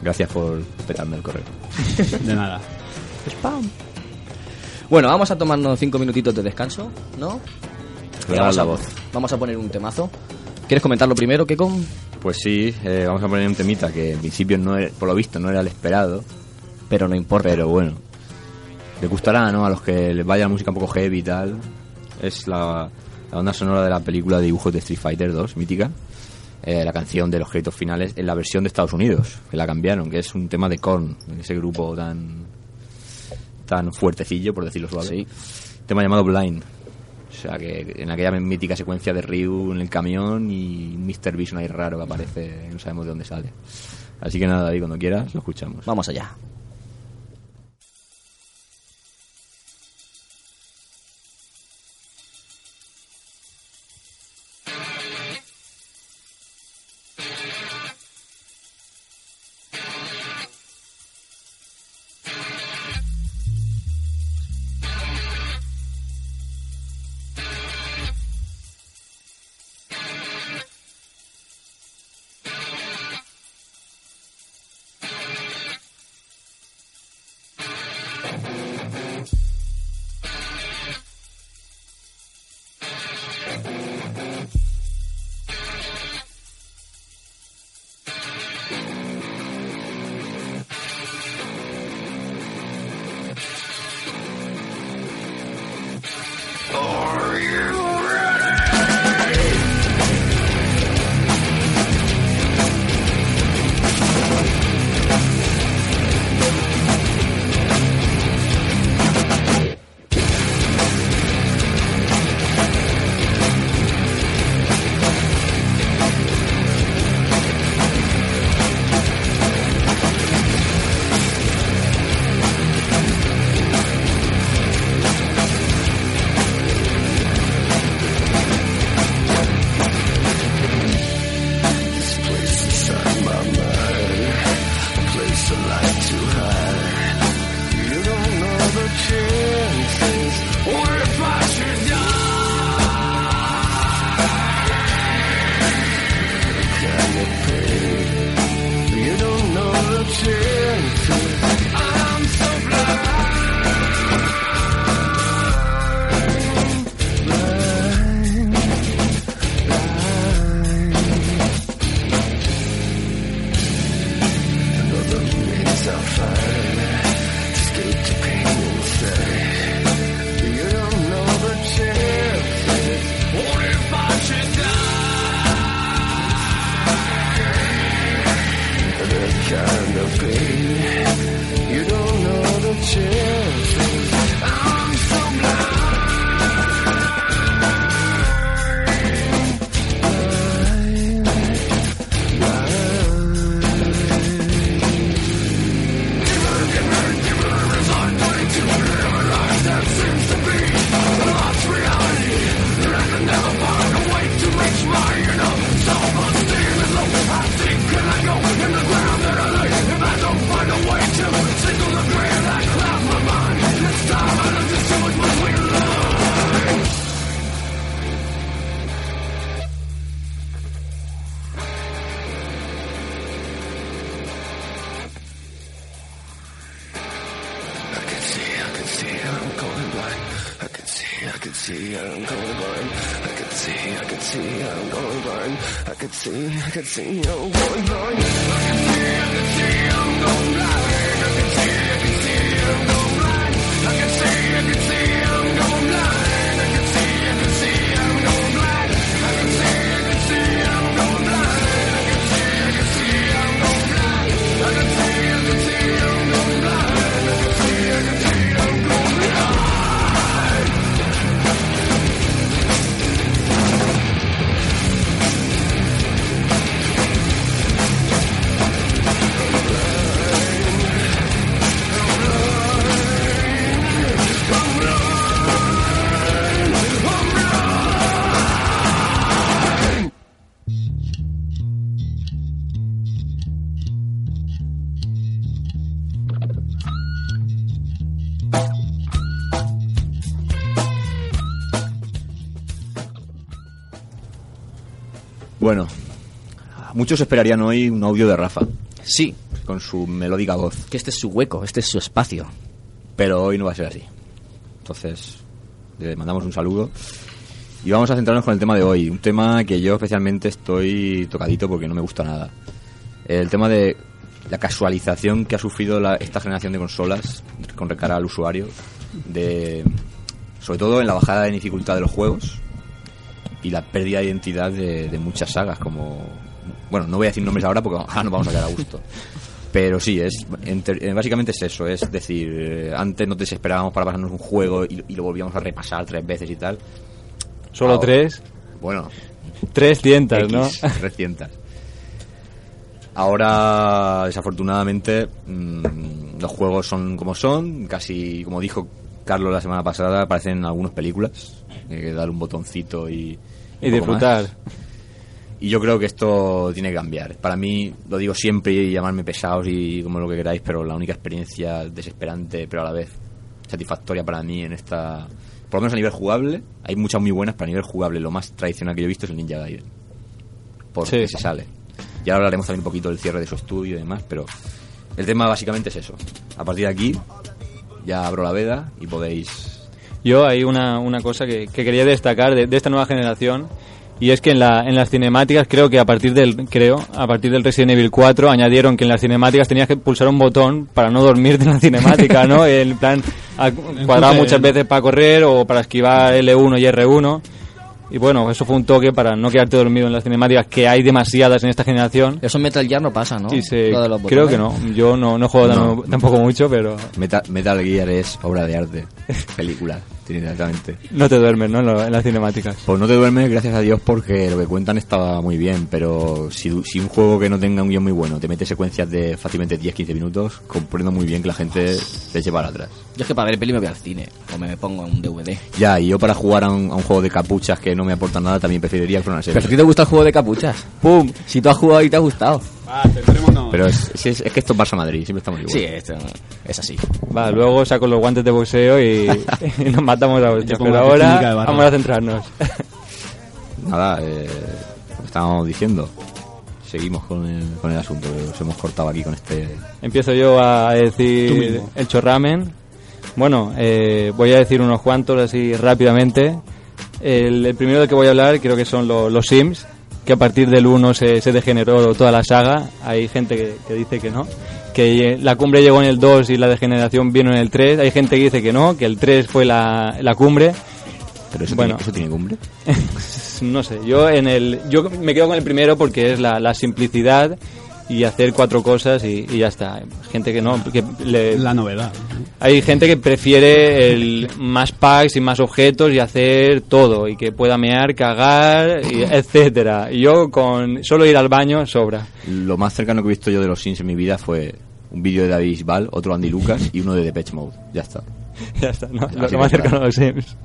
[0.01, 1.43] Gracias por petarme el correo.
[2.25, 2.59] De nada.
[4.89, 7.39] Bueno, vamos a tomarnos cinco minutitos de descanso, ¿no?
[8.21, 8.81] Y Claro, vamos, la a, voz.
[9.13, 10.09] vamos a poner un temazo.
[10.67, 11.71] ¿Quieres comentarlo primero, Keko?
[12.21, 15.15] Pues sí, eh, vamos a poner un temita que en principio no era- por lo
[15.15, 16.23] visto no era el esperado,
[16.89, 17.49] Pero no importa.
[17.49, 17.93] pero bueno.
[19.01, 19.65] Le gustará, ¿no?
[19.65, 21.59] A los que les vaya la música un poco heavy y tal.
[22.21, 22.89] Es la,
[23.31, 25.89] la banda sonora de la película de dibujos de Street Fighter 2, mítica.
[26.63, 29.65] Eh, la canción de los créditos finales en la versión de Estados Unidos, que la
[29.65, 32.45] cambiaron, que es un tema de Korn, ese grupo tan
[33.65, 35.07] tan fuertecillo, por decirlo suave.
[35.07, 35.27] Sí.
[35.87, 36.61] Tema llamado Blind.
[36.61, 41.35] O sea, que en aquella mítica secuencia de Ryu en el camión y Mr.
[41.35, 43.49] Vision ahí raro que aparece, no sabemos de dónde sale.
[44.19, 45.85] Así que nada, David, cuando quieras, lo escuchamos.
[45.85, 46.35] Vamos allá.
[236.71, 237.60] Could see I'm
[295.61, 295.87] Bueno,
[296.95, 298.61] muchos esperarían hoy un audio de Rafa,
[299.03, 299.33] Sí,
[299.65, 302.45] con su melódica voz, que este es su hueco, este es su espacio.
[303.15, 304.01] pero hoy no va a ser así.
[304.79, 305.37] Entonces,
[305.99, 306.89] le mandamos un saludo.
[307.85, 311.27] Y vamos a centrarnos con el tema de hoy, un tema que yo especialmente estoy
[311.29, 312.49] tocadito porque no me gusta nada.
[313.27, 313.95] El tema de
[314.49, 317.43] la casualización que ha sufrido la- esta generación de consolas
[317.75, 318.67] con cara al usuario,
[319.27, 319.83] de,
[320.59, 322.59] sobre todo en la bajada de dificultad de los juegos
[323.63, 326.19] y la pérdida de identidad de, de muchas sagas, como...
[326.89, 328.99] Bueno, no voy a decir nombres ahora porque ahora nos vamos a quedar a gusto.
[329.71, 334.05] Pero sí, es enter- eh, básicamente es eso, es decir, eh, antes nos desesperábamos para
[334.07, 336.77] pasarnos un juego y, y lo volvíamos a repasar tres veces y tal.
[337.71, 338.41] Solo Ahora- tres.
[338.81, 339.07] Bueno,
[339.73, 340.65] 300, ¿no?
[340.65, 341.47] X, 300.
[343.13, 348.87] Ahora, desafortunadamente, mm, los juegos son como son, casi como dijo
[349.25, 351.63] Carlos la semana pasada, aparecen en algunas películas.
[351.89, 353.37] Hay que dar un botoncito y...
[353.81, 354.43] Y disfrutar.
[354.43, 354.55] más.
[355.59, 357.35] Y yo creo que esto tiene que cambiar.
[357.37, 360.95] Para mí, lo digo siempre y llamarme pesados y como lo que queráis, pero la
[360.95, 363.09] única experiencia desesperante, pero a la vez
[363.67, 365.27] satisfactoria para mí en esta.
[365.69, 368.31] Por lo menos a nivel jugable, hay muchas muy buenas, pero a nivel jugable, lo
[368.31, 369.83] más tradicional que yo he visto es el Ninja Gaiden.
[370.93, 371.37] Porque Sí.
[371.37, 371.65] se sale.
[372.25, 374.45] Y ahora hablaremos también un poquito del cierre de su estudio y demás, pero
[375.15, 376.15] el tema básicamente es eso.
[376.57, 377.15] A partir de aquí,
[378.05, 379.79] ya abro la veda y podéis.
[380.23, 383.67] Yo hay una, una cosa que, que quería destacar de, de esta nueva generación
[384.21, 387.25] y es que en, la, en las cinemáticas creo que a partir del creo a
[387.25, 390.87] partir del Resident Evil 4 añadieron que en las cinemáticas tenías que pulsar un botón
[390.93, 392.65] para no dormirte en la cinemática, ¿no?
[392.67, 393.21] En plan
[394.05, 397.41] cuadraba muchas veces para correr o para esquivar L1 y R1
[398.11, 401.01] y bueno, eso fue un toque para no quedarte dormido en las cinemáticas que hay
[401.01, 402.39] demasiadas en esta generación.
[402.41, 403.47] Eso en Metal Gear no pasa, ¿no?
[404.01, 405.95] De los creo que no, yo no, no juego No.
[406.03, 409.05] tam- tampoco mucho, pero Metal, Metal Gear es obra de arte,
[409.55, 409.99] película,
[410.33, 410.97] directamente.
[411.11, 411.79] no te duermes, ¿no?
[411.79, 412.77] En, lo- en las cinemáticas.
[412.85, 416.49] Pues no te duermes, gracias a Dios, porque lo que cuentan estaba muy bien, pero
[416.51, 419.37] si, si un juego que no tenga un guion muy bueno te mete secuencias de
[419.37, 422.89] fácilmente 10-15 minutos, comprendo muy bien que la gente se eche para atrás.
[423.15, 425.57] Yo es que para ver peli me voy al cine o me pongo un DVD.
[425.77, 428.13] Ya, y yo para jugar a un, a un juego de capuchas que no me
[428.13, 429.59] aportan nada también preferiría que fuera una serie.
[429.59, 430.75] Pero si te gusta el juego de capuchas.
[431.01, 431.31] ¡Pum!
[431.45, 432.61] Si tú has jugado y te ha gustado.
[433.71, 435.73] Pero es, es, es que esto es Barça Madrid, siempre estamos igual.
[435.73, 436.13] Sí, esto
[436.65, 436.97] es así.
[437.35, 439.29] Va, luego saco los guantes de boxeo y,
[439.79, 442.45] y nos matamos a pongo Pero ahora vamos a centrarnos.
[443.87, 444.47] Nada, eh,
[445.19, 446.09] lo estábamos diciendo.
[446.85, 449.77] Seguimos con el, con el asunto, que os hemos cortado aquí con este...
[450.01, 452.69] Empiezo yo a decir el chorramen.
[453.37, 456.59] Bueno, eh, voy a decir unos cuantos así rápidamente.
[457.21, 459.87] El, el primero del que voy a hablar creo que son lo- los Sims,
[460.25, 462.89] que a partir del 1 se, se degeneró toda la saga.
[463.03, 464.47] Hay gente que, que dice que no.
[464.93, 467.99] Que la cumbre llegó en el 2 y la degeneración vino en el 3.
[467.99, 470.73] Hay gente que dice que no, que el 3 fue la, la cumbre.
[471.51, 471.95] Pero eso, Bueno.
[471.95, 472.57] tiene, eso tiene cumbre.
[473.61, 476.73] no sé, yo en el yo me quedo con el primero porque es la, la
[476.73, 477.57] simplicidad
[478.11, 480.01] y hacer cuatro cosas y, y ya está.
[480.31, 482.11] Gente que no, que le- La novedad.
[482.59, 487.51] hay gente que prefiere el más packs y más objetos y hacer todo y que
[487.51, 490.11] pueda mear, cagar, y etcétera.
[490.11, 492.25] Y yo con solo ir al baño sobra.
[492.49, 494.75] Lo más cercano que he visto yo de los Sims en mi vida fue
[495.11, 497.77] un vídeo de David Bisbal, otro Andy Lucas y uno de Depeche Mode.
[497.93, 498.21] Ya está.
[498.81, 499.27] ya está, ¿no?
[499.33, 500.55] Lo, Así lo más cercano a los Sims.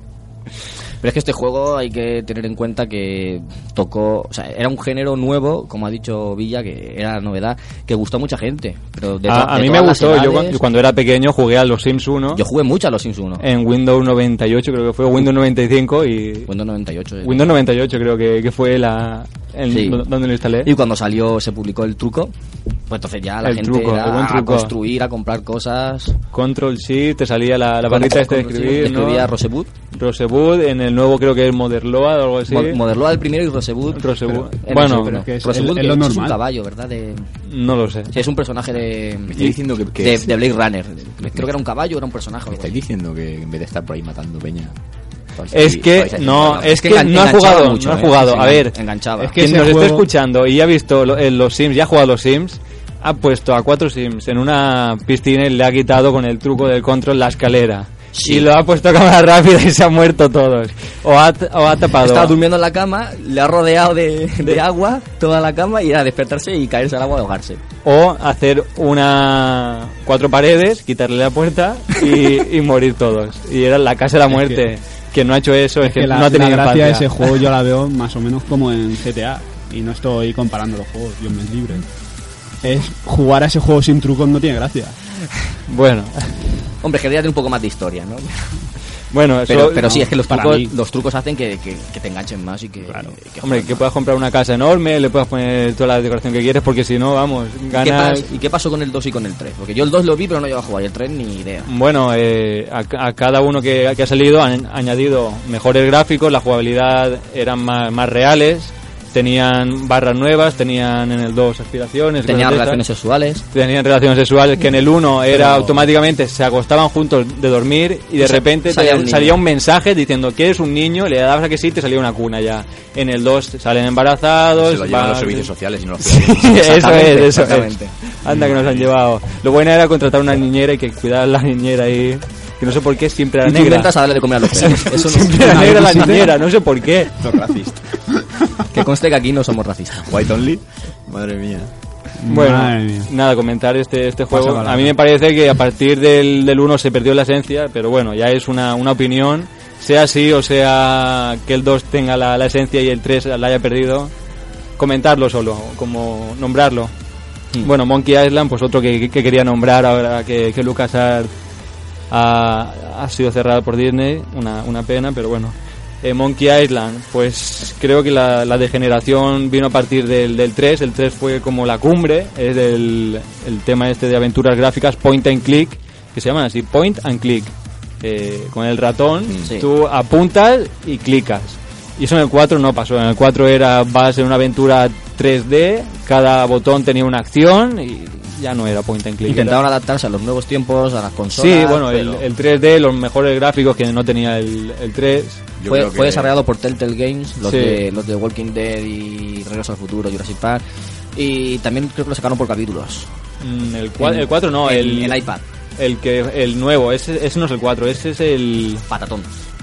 [1.06, 3.40] Pero es que este juego hay que tener en cuenta que
[3.74, 7.94] tocó, o sea, era un género nuevo, como ha dicho Villa, que era novedad, que
[7.94, 8.74] gustó a mucha gente.
[8.92, 11.64] Pero de A, a de mí me gustó, yo edades, cuando era pequeño jugué a
[11.64, 13.38] los Sims 1 yo jugué mucho a los Sims 1.
[13.40, 16.44] en Windows 98 creo que fue, Windows 95 y...
[16.48, 17.18] Windows 98.
[17.18, 17.22] eh.
[17.24, 19.24] Windows 98 creo que, que fue la
[19.56, 19.88] el- Sí.
[19.88, 20.62] donde lo instalé.
[20.66, 22.28] Y cuando salió, se publicó el truco,
[22.88, 24.44] Pues entonces ya la El gente truco, era buen a truco.
[24.52, 26.14] construir, a comprar cosas.
[26.30, 29.00] Control Shift, te salía la, la barrita esta de escribir, ¿no?
[29.00, 29.66] Escribía Rosebud.
[29.98, 32.54] Rosebud, en el nuevo creo que es Moderload o algo así.
[32.54, 33.96] Mo- Moderloa el primero y Rosebud.
[34.00, 34.46] Rosebud.
[34.66, 36.88] en Bueno, pero que es Rosebud el- que es un caballo, ¿verdad?
[36.88, 37.12] De,
[37.52, 38.04] no lo sé.
[38.04, 40.86] sí, es un personaje de, Me estáis diciendo que, que- de, de Blade Runner.
[41.32, 42.46] Creo que era un caballo, era un personaje.
[42.46, 44.70] o me estáis diciendo que en vez de estar por ahí matando peña.
[45.42, 48.02] A Es que, a no, es que no ha jugado, mucho, no ha ¿eh?
[48.04, 48.32] jugado.
[48.32, 49.24] Sí, A ver, enganchaba.
[49.24, 51.84] Es que quien nos esté juego- escuchando y ha visto lo- en los Sims, ya
[51.84, 52.60] ha jugado a los Sims,
[53.02, 56.66] ha puesto a cuatro Sims en una piscina y le ha quitado con el truco
[56.68, 57.86] del control la escalera.
[58.28, 60.68] Y lo ha puesto a cámara rápida y se han muerto todos.
[61.04, 62.06] O ha, o ha tapado.
[62.06, 65.90] Estaba durmiendo en la cama, le ha rodeado de, de agua toda la cama y
[65.90, 67.56] era despertarse y caerse al agua y ahogarse.
[67.84, 73.36] O hacer una cuatro paredes, quitarle la puerta y, y morir todos.
[73.52, 74.78] Y era la casa de la muerte.
[75.16, 76.84] Quien no ha hecho eso es, Es que, que la, no ha tenido la gracia
[76.84, 79.40] de ese juego yo la veo más o menos como en GTA.
[79.72, 81.72] Y no estoy comparando los juegos, Dios me libre.
[82.62, 84.84] Es jugar a ese juego sin trucos no tiene gracia.
[85.68, 86.02] Bueno,
[86.82, 88.16] Hombre, quería tener un poco más de historia, ¿no?
[89.12, 90.68] Bueno, eso, Pero, pero sí, es que los trucos, mí.
[90.74, 92.80] los trucos hacen que, que- que te enganchen más y que...
[92.82, 93.78] que Hombre, que más.
[93.78, 96.98] puedas comprar una casa enorme, le puedas poner toda la decoración que quieres, porque si
[96.98, 98.24] no, vamos, ¿Y qué, ganas...
[98.32, 99.52] ¿Y qué pasó con el 2 y con el 3?
[99.58, 100.82] Porque yo el 2 lo vi, pero no llevo a jugar.
[100.82, 101.62] Y el 3 ni idea.
[101.68, 106.40] Bueno, eh, a, a cada uno que, que ha salido han añadido mejores gráficos, la
[106.40, 108.62] jugabilidad eran más, más reales,
[109.16, 113.44] tenían barras nuevas, tenían en el 2 aspiraciones, Tenía cosas de relaciones sexuales.
[113.54, 117.98] tenían relaciones sexuales que en el 1 era Pero- automáticamente se acostaban juntos de dormir
[118.12, 121.08] y de Sa- repente salía te- un salía un mensaje diciendo que eres un niño,
[121.08, 122.62] le dabas a que sí, te salía una cuna ya.
[122.94, 126.02] En el 2 salen embarazados, Se lo llevan van- los servicios sociales y no los
[126.02, 127.76] Sí, eso es, Exactamente, eso es.
[128.26, 129.22] Anda que nos han llevado.
[129.42, 132.18] Lo bueno era contratar una niñera y que cuidar a la niñera ahí.
[132.60, 133.76] Que no sé por qué siempre era Y tú negra.
[133.76, 134.86] intentas a darle de comer a los perros.
[134.86, 137.06] Eso no, Siempre era negra la niñera, no sé por qué.
[137.22, 137.80] Los racista.
[138.74, 140.02] Que conste que aquí no somos racistas.
[140.10, 140.58] White only.
[141.10, 141.58] Madre mía.
[142.24, 143.02] Bueno, Madre mía.
[143.10, 144.56] nada, comentar este, este juego.
[144.58, 147.90] A mí me parece que a partir del, del 1 se perdió la esencia, pero
[147.90, 149.46] bueno, ya es una, una opinión.
[149.80, 153.46] Sea así o sea que el 2 tenga la, la esencia y el 3 la
[153.46, 154.08] haya perdido,
[154.76, 156.88] comentarlo solo, como nombrarlo.
[157.54, 157.66] Mm.
[157.66, 161.28] Bueno, Monkey Island, pues otro que, que quería nombrar ahora que, que LucasArts
[162.10, 165.52] ha, ha sido cerrado por Disney, una, una pena, pero bueno.
[166.02, 170.82] Eh, Monkey Island, pues creo que la, la degeneración vino a partir del, del 3,
[170.82, 175.26] el 3 fue como la cumbre, es del el tema este de aventuras gráficas, point
[175.26, 175.70] and click,
[176.14, 177.44] que se llaman así, point and click.
[178.02, 179.58] Eh, con el ratón Sí.
[179.58, 181.40] tú apuntas y clicas.
[181.98, 184.86] Y eso en el 4 no pasó, en el 4 era vas en una aventura
[185.18, 188.04] 3D, cada botón tenía una acción y
[188.40, 189.30] ya no era point and click.
[189.32, 191.52] era- Intentaron adaptarse a los nuevos tiempos, a las consolas.
[191.52, 195.24] Sí, bueno, el, pero el 3D, los mejores gráficos que no tenía el, el 3.
[195.64, 197.56] Yo fue, creo que- fue desarrollado por Telltale Games, los, Sí.
[197.58, 200.62] de, los de Walking Dead y Regreso al Futuro, Jurassic Park.
[201.16, 203.06] Y también creo que lo sacaron por capítulos.
[203.44, 205.38] Mm, el, cua- En- el 4 no, el, en iPad.
[205.78, 209.22] El, que, el nuevo, ese, ese no es el 4, ese es el, Patatón.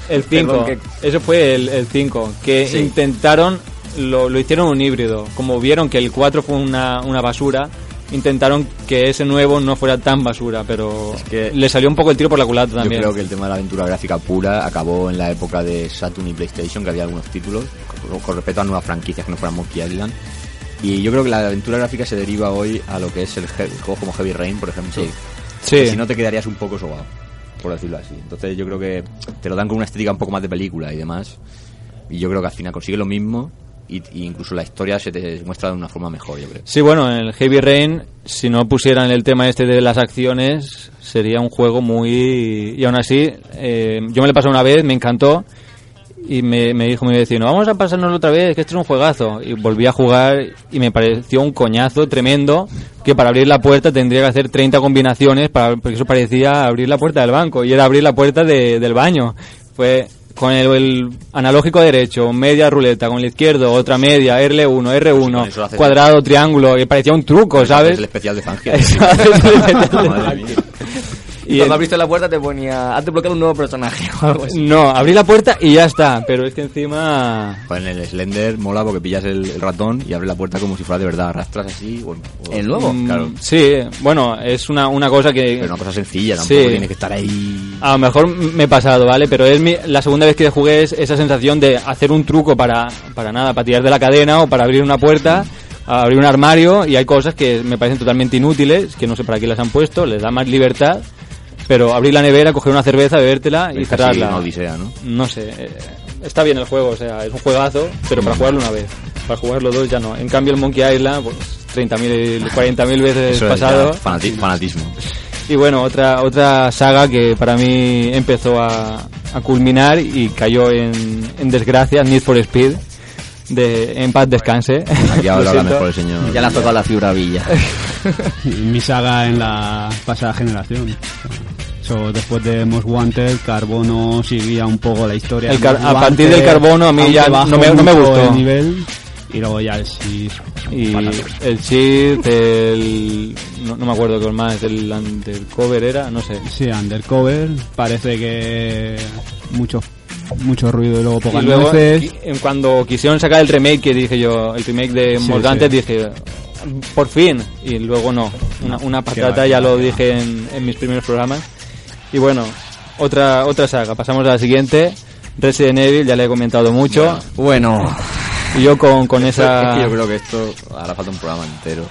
[0.09, 0.51] el 5.
[0.51, 0.65] Perdón,
[1.01, 2.77] que- Ese fue el, el 5, que Sí.
[2.77, 3.59] intentaron,
[3.97, 5.27] lo, lo hicieron un híbrido.
[5.35, 7.69] Como vieron que el 4 fue una, una basura,
[8.13, 12.11] intentaron que ese nuevo no fuera tan basura, pero Es que- le salió un poco
[12.11, 13.01] el tiro por la culata también.
[13.01, 15.89] Yo creo que el tema de la aventura gráfica pura acabó en la época de
[15.89, 17.65] Saturn y PlayStation, que había algunos títulos,
[18.25, 20.13] con, respecto a nuevas franquicias que no fueran Monkey Island.
[20.81, 23.47] Y yo creo que la aventura gráfica se deriva hoy a lo que es el,
[23.47, 25.03] juego como Heavy Rain, por ejemplo.
[25.03, 25.09] Sí.
[25.61, 25.87] Sí.
[25.87, 27.05] Si no te quedarías un poco sobado,
[27.61, 28.13] por decirlo así.
[28.21, 29.03] Entonces yo creo que
[29.41, 31.37] te lo dan con una estética un poco más de película y demás.
[32.09, 33.49] Y yo creo que al final consigue lo mismo
[33.87, 36.61] y, y incluso la historia se te muestra de una forma mejor, yo creo.
[36.65, 40.91] Sí, bueno, en el Heavy Rain, si no pusieran el tema este de las acciones,
[41.01, 42.75] sería un juego muy...
[42.77, 45.43] Y aún así, eh, yo me lo pasado una vez, me encantó,
[46.25, 49.41] y me, dijo mi vecino, vamos a pasárnoslo otra vez, que este es un juegazo.
[49.43, 50.37] Y volví a jugar
[50.71, 52.69] y me pareció un coñazo tremendo,
[53.03, 56.87] que para abrir la puerta tendría que hacer 30 combinaciones, para, porque eso parecía abrir
[56.87, 59.35] la puerta del banco, y era abrir la puerta de- del baño.
[59.75, 64.65] Fue con el, el analógico derecho, media ruleta, con el izquierdo, otra media, R1, Sí,
[64.65, 65.77] con eso lo R1, haces.
[65.77, 67.97] cuadrado, triángulo, y parecía un truco, Es ¿sabes?
[67.97, 68.73] el especial de Fangio.
[71.45, 74.25] Y Y cuando el- abriste la puerta te ponía, has desbloqueado un nuevo personaje o
[74.25, 74.61] algo así.
[74.61, 77.57] No, abrí la puerta y ya está, pero es que encima...
[77.67, 80.77] Pues en el Slender mola porque pillas el, el ratón y abres la puerta como
[80.77, 82.03] si fuera de verdad, arrastras así.
[82.05, 82.93] O, o- ¿El nuevo?
[82.93, 83.31] Mm, Claro.
[83.39, 85.57] Sí, bueno, es una, una cosa que...
[85.61, 86.67] Pero una cosa sencilla, tampoco Sí.
[86.69, 87.77] tiene que estar ahí.
[87.81, 89.27] A lo mejor me he pasado, ¿vale?
[89.27, 92.55] Pero es mi- la segunda vez que jugué es esa sensación de hacer un truco
[92.55, 95.45] para, para nada, para tirar de la cadena o para abrir una puerta,
[95.85, 99.39] abrir un armario y hay cosas que me parecen totalmente inútiles, que no sé para
[99.39, 100.99] qué las han puesto, les da más libertad,
[101.67, 104.27] pero abrir la nevera, coger una cerveza, bebértela y Es cerrarla.
[104.29, 104.91] una odisea, ¿no?
[105.03, 105.69] No sé, eh,
[106.23, 108.85] está bien el juego, o sea, es un juegazo, pero para jugarlo una vez.
[109.27, 110.15] Para jugarlo dos ya no.
[110.17, 111.35] En cambio el Monkey Island, pues
[111.75, 113.93] 30.000, 40.000 veces Eso es pasado.
[113.93, 114.83] fanati- fanatismo.
[115.49, 118.97] Y bueno, otra otra saga que para mí empezó a,
[119.33, 120.91] a culminar y cayó en,
[121.39, 122.73] en desgracia, Need for Speed,
[123.49, 124.83] de En paz descanse.
[125.17, 126.31] Aquí habla mejor el señor.
[126.33, 127.43] Ya le has tocado la fibra villa.
[128.43, 130.95] Mi saga en la pasada generación.
[131.83, 135.51] So, después de Most Wanted, Carbono seguía un poco la historia.
[135.51, 138.29] El a partir del Carbono a mí ya no me- no me gustó.
[138.29, 138.85] el nivel
[139.33, 140.29] y luego ya el sí.
[140.71, 143.35] Y el Shield, el...
[143.65, 146.39] No, no me acuerdo qué más, el Undercover era, no sé.
[146.49, 147.49] Sí, Undercover.
[147.75, 148.95] Parece que
[149.51, 149.81] mucho,
[150.39, 154.17] mucho ruido y luego Y pocas luego, en cuando quisieron sacar el remake, que dije
[154.17, 155.75] yo, el remake de Sí, Morgantes, sí.
[155.77, 156.09] dije,
[156.95, 158.31] por fin, y luego no,
[158.65, 161.41] una, una patata, ya lo dije en, en mis primeros programas.
[162.13, 162.45] Y bueno,
[162.99, 164.93] otra otra saga, pasamos a la siguiente,
[165.39, 167.79] Resident Evil, ya le he comentado mucho, Bueno,
[168.57, 169.73] y yo con, con Es esa...
[169.75, 171.83] que yo creo que esto hará falta un programa entero.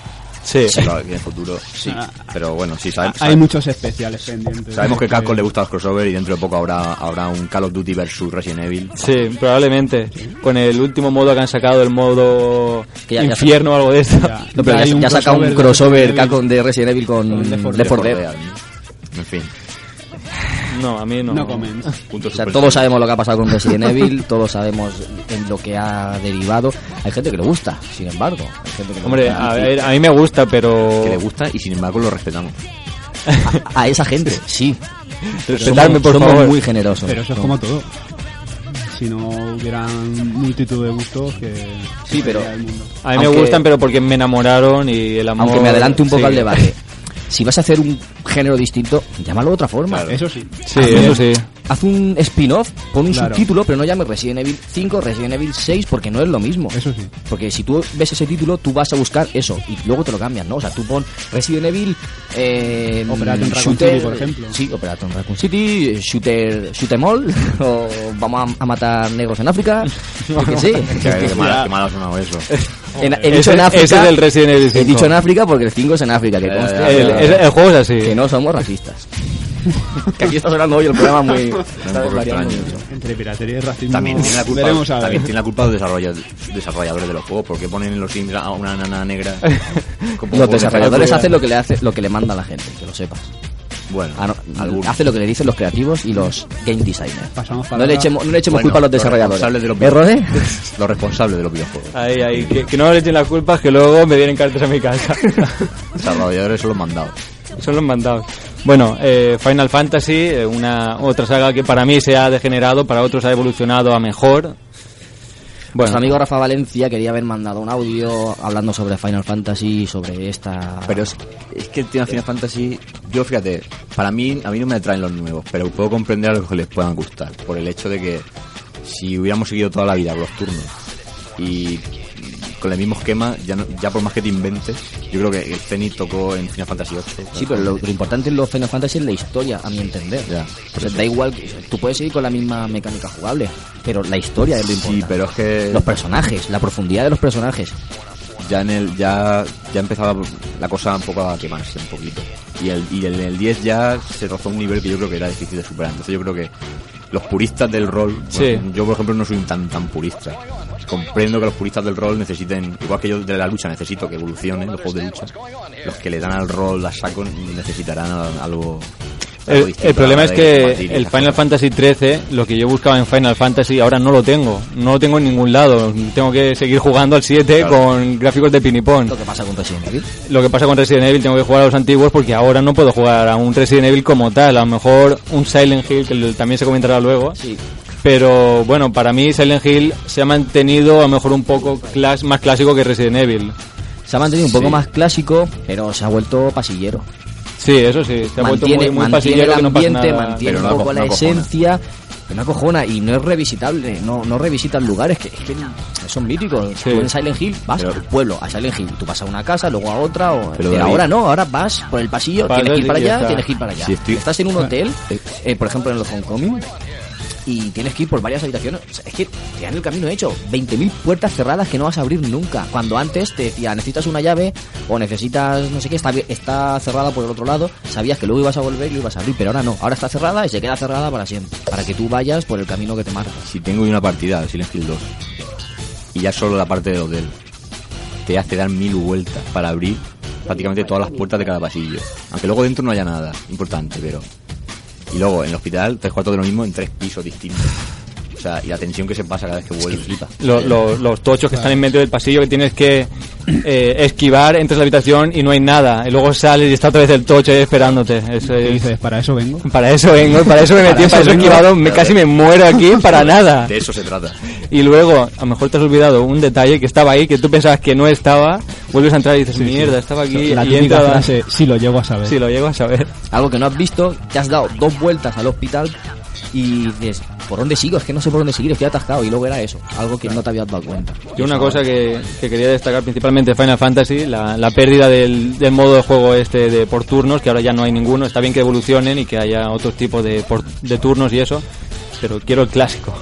[0.44, 1.88] Sí, Claro, en el futuro sí.
[1.94, 2.10] Ah.
[2.32, 4.74] Pero bueno, sí, sabe- Hay sabe- muchos especiales pendientes.
[4.74, 7.62] sabemos que Capcom le gustan los crossover y dentro de poco habrá, habrá un Call
[7.64, 8.90] of Duty versus Resident Evil.
[8.96, 10.10] sí, probablemente,
[10.42, 13.92] con el último modo que han sacado, el modo Que ya- ya infierno o algo
[13.92, 14.18] de esto.
[14.20, 14.44] Ya.
[14.54, 16.14] no, pero Hay ya, ha sacado un crossover de.
[16.16, 18.32] Capcom de Resident Evil con Left 4 Left 4 Dead, Dead.
[18.34, 19.18] ¿no?
[19.20, 19.42] En fin.
[20.82, 21.32] No, a mí no.
[21.32, 21.80] No comen.
[22.10, 24.92] Punto O sea, todos sabemos lo que ha pasado con Resident Evil, todos sabemos
[25.28, 26.72] en lo que ha derivado.
[27.04, 28.44] Hay gente que le gusta, sin embargo.
[28.64, 29.50] Hay gente que le Hombre, gusta.
[29.50, 31.02] a, ver, a mí me gusta, pero...
[31.04, 32.52] que le gusta y sin embargo lo respetamos.
[33.74, 34.74] A esa gente, sí.
[35.46, 36.48] Respetarme, somos, por somos favor.
[36.48, 37.08] muy generosos.
[37.08, 37.80] Pero eso es como todo.
[38.98, 41.54] Si no hubieran multitud de gustos que...
[42.04, 42.84] Sí, pero- sería el mundo.
[43.04, 45.46] A mí me gustan, pero porque me enamoraron y el amor...
[45.46, 46.26] Aunque me adelante un poco sí.
[46.26, 46.74] al debate.
[47.32, 50.02] Si vas a hacer un género distinto, llámalo de otra forma.
[50.02, 50.46] Eso sí.
[50.66, 51.32] Sí, eso sí.
[51.68, 53.34] Haz un spin-off, pon un Claro.
[53.34, 56.68] subtítulo, pero no llames Resident Evil 5, Resident Evil 6, porque no es lo mismo.
[56.74, 57.06] Eso sí.
[57.30, 60.18] Porque si tú ves ese título, tú vas a buscar eso y luego te lo
[60.18, 60.56] cambian, ¿no?
[60.56, 61.96] O sea, tú pon Resident Evil.
[62.36, 64.46] Eh, Operation Raccoon shooter- City, por ejemplo.
[64.52, 69.48] Sí, Operation Raccoon City, Shooter, Shoot 'em all, o vamos a, a matar negros en
[69.48, 69.84] África.
[70.28, 70.72] Yo qué sé.
[71.00, 72.38] Qué, qué mal, qué mal ha sonado eso.
[73.00, 73.84] En- he Ese- dicho en África.
[73.84, 74.84] ese es del Resident Evil He 5.
[74.84, 77.50] dicho en África porque el 5 es en África, que Ya, conste El, el- el
[77.50, 77.98] juego es así.
[77.98, 79.08] que no somos racistas.
[80.18, 81.54] que aquí está sonando hoy el programa muy.
[82.92, 83.92] Entre piratería y racismo...
[83.92, 86.12] También tiene la culpa, veremos también tiene la culpa los desarrolla-
[86.54, 87.44] desarrolladores de los juegos.
[87.46, 89.34] porque ponen en los Sims a una nana negra?
[90.18, 92.64] como Los desarrolladores hacen lo que le hace, lo que le manda a la gente,
[92.78, 93.20] que lo sepas.
[93.92, 94.34] Bueno, Ah,
[94.86, 97.28] hace lo que le dicen los creativos y los game designers.
[97.34, 99.40] Pasamos No le echemos, no le echemos Bueno, culpa a los los desarrolladores.
[99.40, 100.26] responsables de los ¿Eh?
[100.78, 101.94] Los responsables de los videojuegos.
[101.94, 102.44] Ahí, ahí.
[102.44, 105.14] Que, que no le echen las culpas, que luego me vienen cartas a mi casa.
[105.94, 107.10] Desarrolladores son los mandados.
[107.60, 108.24] Son los mandados.
[108.64, 113.02] Bueno, eh, Final Fantasy, eh, una otra saga que para mí se ha degenerado, para
[113.02, 114.56] otros ha evolucionado a mejor.
[115.74, 120.80] Nuestro amigo Rafa Valencia quería haber mandado un audio hablando sobre Final Fantasy, sobre esta...
[120.86, 121.16] Pero es,
[121.54, 122.78] es que el tema Final Fantasy,
[123.10, 123.62] yo fíjate,
[123.96, 126.56] para mí, a mí no me atraen los nuevos, pero puedo comprender a los que
[126.56, 128.20] les puedan gustar, por el hecho de que
[128.84, 130.64] si hubiéramos seguido toda la vida con los turnos
[131.38, 131.80] y
[132.62, 134.76] con el mismo esquema, ya, no- ya por más que te inventes,
[135.12, 137.26] yo creo que el Zenith tocó en Final Fantasy VIII.
[137.34, 140.24] Sí, pero lo, lo importante en los Final Fantasy es la historia, a mi entender.
[140.30, 140.46] Ya,
[140.76, 141.34] O sea, da igual,
[141.68, 143.48] tú puedes seguir con la misma mecánica jugable,
[143.84, 145.00] pero la historia es lo importante.
[145.00, 147.72] Sí, pero es que Los personajes, la profundidad de los personajes.
[148.48, 149.44] ya en el ya
[149.74, 150.14] ya empezaba
[150.60, 152.20] la cosa un poco a quemarse un poquito
[152.62, 155.16] y el y en el 10 ya se rozó un nivel que yo creo que
[155.16, 156.50] era difícil de superar entonces yo creo que
[157.12, 158.56] los puristas del rol Sí.
[158.56, 160.36] bueno, yo por ejemplo no soy tan tan purista
[160.88, 164.16] comprendo que los puristas del rol necesiten igual que yo de la lucha necesito que
[164.16, 165.26] evolucionen los juegos de lucha
[165.86, 168.10] los que le dan al rol a saco necesitarán
[168.40, 168.80] algo
[169.46, 171.32] El, distinto el problema es que el Final.
[171.34, 174.60] Fantasy XIII, lo que yo buscaba en Final Fantasy, ahora no lo tengo.
[174.76, 175.92] No lo tengo en ningún lado.
[176.14, 177.70] Tengo que seguir jugando al 7 Claro.
[177.84, 179.08] con gráficos de pinipón.
[179.08, 180.02] Lo que pasa con Resident Evil.
[180.30, 182.72] Lo que pasa con Resident Evil, tengo que jugar a los antiguos porque ahora no
[182.74, 184.56] puedo jugar a un Resident Evil como tal.
[184.56, 187.34] A lo mejor un Silent Hill, que también se comentará luego.
[187.34, 187.56] Sí.
[188.02, 192.22] Pero bueno, para mí Silent Hill se ha mantenido a lo mejor un poco clas-
[192.24, 193.52] más clásico que Resident Evil.
[194.04, 194.70] Se ha mantenido un poco Sí.
[194.72, 197.00] más clásico, pero se ha vuelto pasillero.
[197.64, 199.86] Sí, eso sí, se ha vuelto mantiene, muy, muy mantiene pasillero el que no pasa
[199.86, 200.28] ambiente, nada.
[200.28, 201.80] mantiene un no poco la no esencia,
[202.28, 205.54] pero no acojona y no es revisitable, no, no revisitan lugares que, es que
[206.08, 206.70] son míticos.
[206.82, 206.90] Sí.
[206.90, 209.44] Tú en Silent Hill vas Pero- al pueblo, a Silent Hill, tú vas a una
[209.44, 212.72] casa, luego a otra, o, Pero pero, ahora no, ahora vas por el pasillo, tienes
[212.72, 213.26] que ir para allá, está.
[213.28, 213.86] tienes que ir para allá.
[213.88, 214.90] Estoy- Estás en un hotel,
[215.44, 216.60] eh, por ejemplo en los Homecoming,
[217.46, 218.80] y tienes que ir por varias habitaciones.
[219.04, 220.34] Es que te dan el camino hecho.
[220.50, 222.66] 20.000 puertas cerradas que no vas a abrir nunca.
[222.70, 224.52] Cuando antes te decía, necesitas una llave
[224.88, 227.70] o necesitas, no sé qué, está, está cerrada por el otro lado.
[227.90, 229.76] Sabías que luego ibas a volver y lo ibas a abrir, pero ahora no.
[229.80, 231.58] Ahora está cerrada y se queda cerrada para siempre.
[231.68, 233.32] Para que tú vayas por el camino que te marca.
[233.50, 234.98] si tengo una partida de Silent Hill 2
[236.14, 237.24] y ya solo la parte del hotel
[238.26, 239.96] te hace dar mil vueltas para abrir
[240.44, 241.98] prácticamente todas las puertas de cada pasillo.
[242.30, 244.20] Aunque luego dentro no haya nada importante, pero...
[245.12, 247.66] Y luego en el hospital, tres cuartos de lo mismo en tres pisos distintos.
[248.42, 249.98] O sea, y la tensión que se pasa cada vez que vuelve.
[250.02, 250.26] flipa.
[250.40, 253.06] Lo- lo- los tochos que están en medio del pasillo que tienes que
[253.64, 256.04] eh, esquivar, entras a la habitación y no hay nada.
[256.06, 258.18] Y luego sales y está otra vez el tocho ahí esperándote.
[258.32, 259.58] Eso Y es- dices, para eso vengo.
[259.70, 262.24] para eso vengo, para eso me metí, Para para eso he esquivado, me, casi me
[262.24, 263.66] muero aquí para nada.
[263.68, 264.32] De eso se trata.
[264.72, 267.48] Y luego, a lo mejor te has olvidado un detalle que estaba ahí, que tú
[267.50, 268.58] pensabas que no estaba,
[268.92, 271.98] vuelves a entrar y dices, mierda, estaba aquí La y entra- frase, si lo llego
[272.00, 272.26] a saber.
[272.26, 273.06] Si lo llego a saber.
[273.30, 275.90] Algo que no has visto, te has dado dos vueltas al hospital
[276.52, 277.96] y dices, ¿por dónde sigo?
[277.96, 279.24] Es que no sé por dónde seguir, estoy atascado.
[279.24, 281.12] Y luego era eso, algo que no te habías dado cuenta.
[281.36, 285.72] Yo una cosa que, que quería destacar principalmente Final Fantasy, la, la pérdida del, del
[285.72, 288.52] modo de juego este de por turnos, que ahora ya no hay ninguno, está bien
[288.52, 290.44] que evolucionen y que haya otros tipos de,
[290.82, 291.62] de turnos y eso,
[292.20, 293.14] pero quiero el clásico.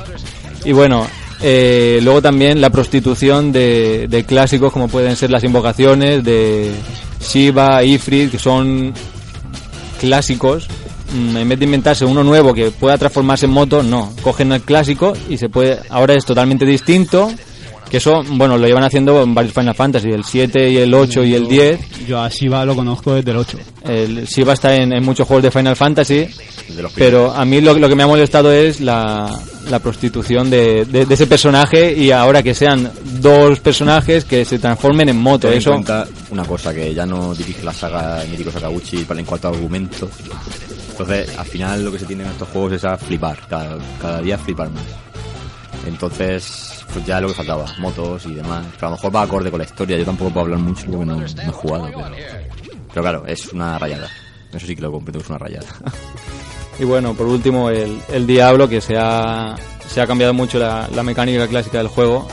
[0.65, 1.07] Y bueno,
[1.41, 6.73] eh, luego también la prostitución de, de clásicos como pueden ser las invocaciones de
[7.21, 8.93] Shiva, Ifrit, que son
[10.01, 10.69] clásicos.
[11.13, 14.13] Mm, En vez de inventarse uno nuevo que pueda transformarse en moto, no.
[14.23, 15.79] Cogen el clásico y se puede.
[15.89, 17.31] Ahora es totalmente distinto.
[17.91, 21.25] Que eso, bueno, lo llevan haciendo en varios Final Fantasy, el 7 y el 8
[21.25, 22.07] y el 10.
[22.07, 23.59] Yo a Shiva lo conozco desde el 8.
[23.85, 26.19] El Shiva está en, en muchos juegos de Final Fantasy.
[26.69, 29.29] De Pero a mí lo, lo que me ha molestado es la,
[29.69, 32.89] la prostitución de, de- de ese personaje y ahora que sean
[33.21, 35.49] dos personajes que se transformen en moto.
[35.49, 39.19] Ten en Eso, cuenta una cosa, que ya no dirige la saga Mítico Sakaguchi para
[39.19, 40.11] en cuanto a argumentos.
[41.03, 44.21] Entonces, al final lo que se tiene en estos juegos es a flipar, cada, cada
[44.21, 44.83] día flipar más.
[45.87, 48.65] Entonces, pues ya lo que faltaba, motos y demás.
[48.75, 51.07] Pero a lo mejor va acorde con la historia, yo tampoco puedo hablar mucho porque
[51.07, 52.11] no, no he jugado, pero...
[52.89, 54.09] Pero claro, es una rayada.
[54.53, 55.67] Eso sí que lo comprendo, es una rayada.
[56.79, 59.55] Y bueno, por último, el, el Diablo, que se ha,
[59.87, 62.27] se ha cambiado mucho la, la mecánica clásica del juego.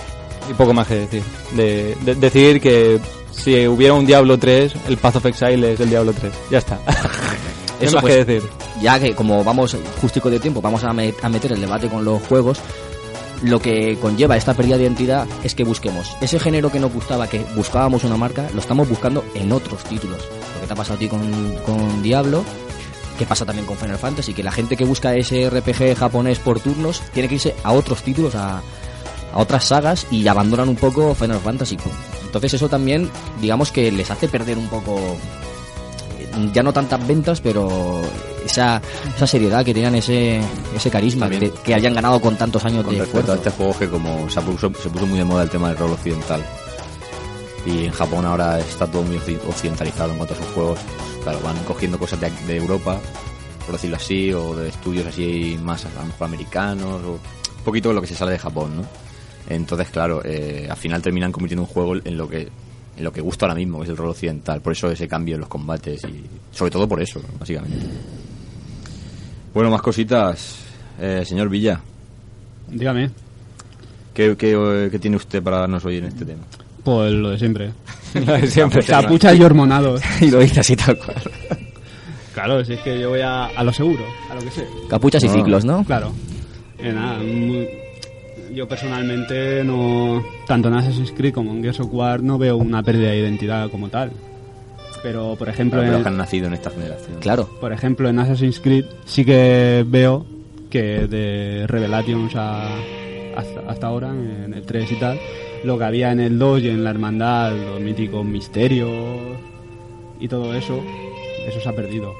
[0.50, 1.22] Y poco más que decir.
[1.54, 2.98] De, de- decir que
[3.34, 6.32] si hubiera un Diablo 3, el Path of Exile es el Diablo 3.
[6.50, 6.80] Ya está.
[7.80, 8.50] Eso, más pues, que decir.
[8.82, 12.60] ya que como vamos justico de tiempo, vamos a meter el debate con los juegos,
[13.44, 17.28] lo que conlleva esta pérdida de identidad es que busquemos ese género que nos gustaba,
[17.28, 20.18] que buscábamos una marca, lo estamos buscando en otros títulos.
[20.56, 22.44] Lo que te ha pasado a ti con, con Diablo,
[23.18, 26.60] que pasa también con Final Fantasy, que la gente que busca ese RPG japonés por
[26.60, 31.14] turnos tiene que irse a otros títulos, a, a otras sagas y abandonan un poco
[31.14, 31.78] Final Fantasy.
[32.26, 33.10] Entonces eso también,
[33.40, 35.00] digamos que les hace perder un poco
[36.54, 38.02] ya no tantas ventas, pero
[38.46, 38.82] esa,
[39.16, 40.40] esa seriedad que tenían, ese,
[40.76, 43.50] ese carisma que, que hayan ganado con tantos años Con de respecto a esfuerzo.
[43.50, 45.92] este juego que como se puso, se puso muy de moda el tema del rol
[45.92, 46.42] occidental
[47.66, 50.80] y en Japón ahora está todo muy occi- occidentalizado en cuanto a sus juegos
[51.24, 52.98] claro van cogiendo cosas de, de Europa
[53.66, 57.92] por decirlo así o de estudios así más a lo mejor americanos o un poquito
[57.92, 58.84] lo que se sale de Japón ¿no?
[59.50, 62.48] entonces claro eh, al final terminan convirtiendo un juego en lo que
[62.98, 65.36] en lo que gusta ahora mismo que es el rol occidental por eso ese cambio
[65.36, 66.24] en los combates y
[66.56, 67.78] sobre todo por eso básicamente
[69.54, 70.60] bueno más cositas
[71.00, 71.80] Eh, señor Villa
[72.70, 73.10] Dígame,
[74.14, 76.42] ¿Qué, qué, qué tiene usted para darnos hoy en este tema?
[76.84, 77.72] pues lo de siempre.
[78.48, 78.82] Siempre.
[78.84, 80.02] Capuchas y hormonados.
[80.22, 81.22] Y lo dice así tal cual.
[82.34, 84.66] Claro, si es que yo voy a, a lo seguro, a lo que sé.
[84.90, 85.34] Capuchas y No.
[85.34, 85.84] ciclos, ¿no?
[85.84, 86.14] Claro.
[86.80, 87.68] Eh, nada, muy-
[88.56, 92.82] yo personalmente no, tanto en Assassin's Creed como en Gears of War no veo una
[92.82, 94.12] pérdida de identidad como tal.
[95.04, 97.18] Pero por ejemplo, Para en, los que han nacido en esta generación.
[97.20, 97.48] Claro.
[97.62, 100.26] por ejemplo en Assassin's Creed sí que veo
[100.72, 102.68] que de Revelations a,
[103.36, 105.20] hasta, hasta ahora, en el 3 y tal,
[105.64, 108.90] lo que había en el 2 y en la hermandad, los míticos misterios
[110.20, 110.82] y todo eso,
[111.48, 112.14] eso se ha perdido.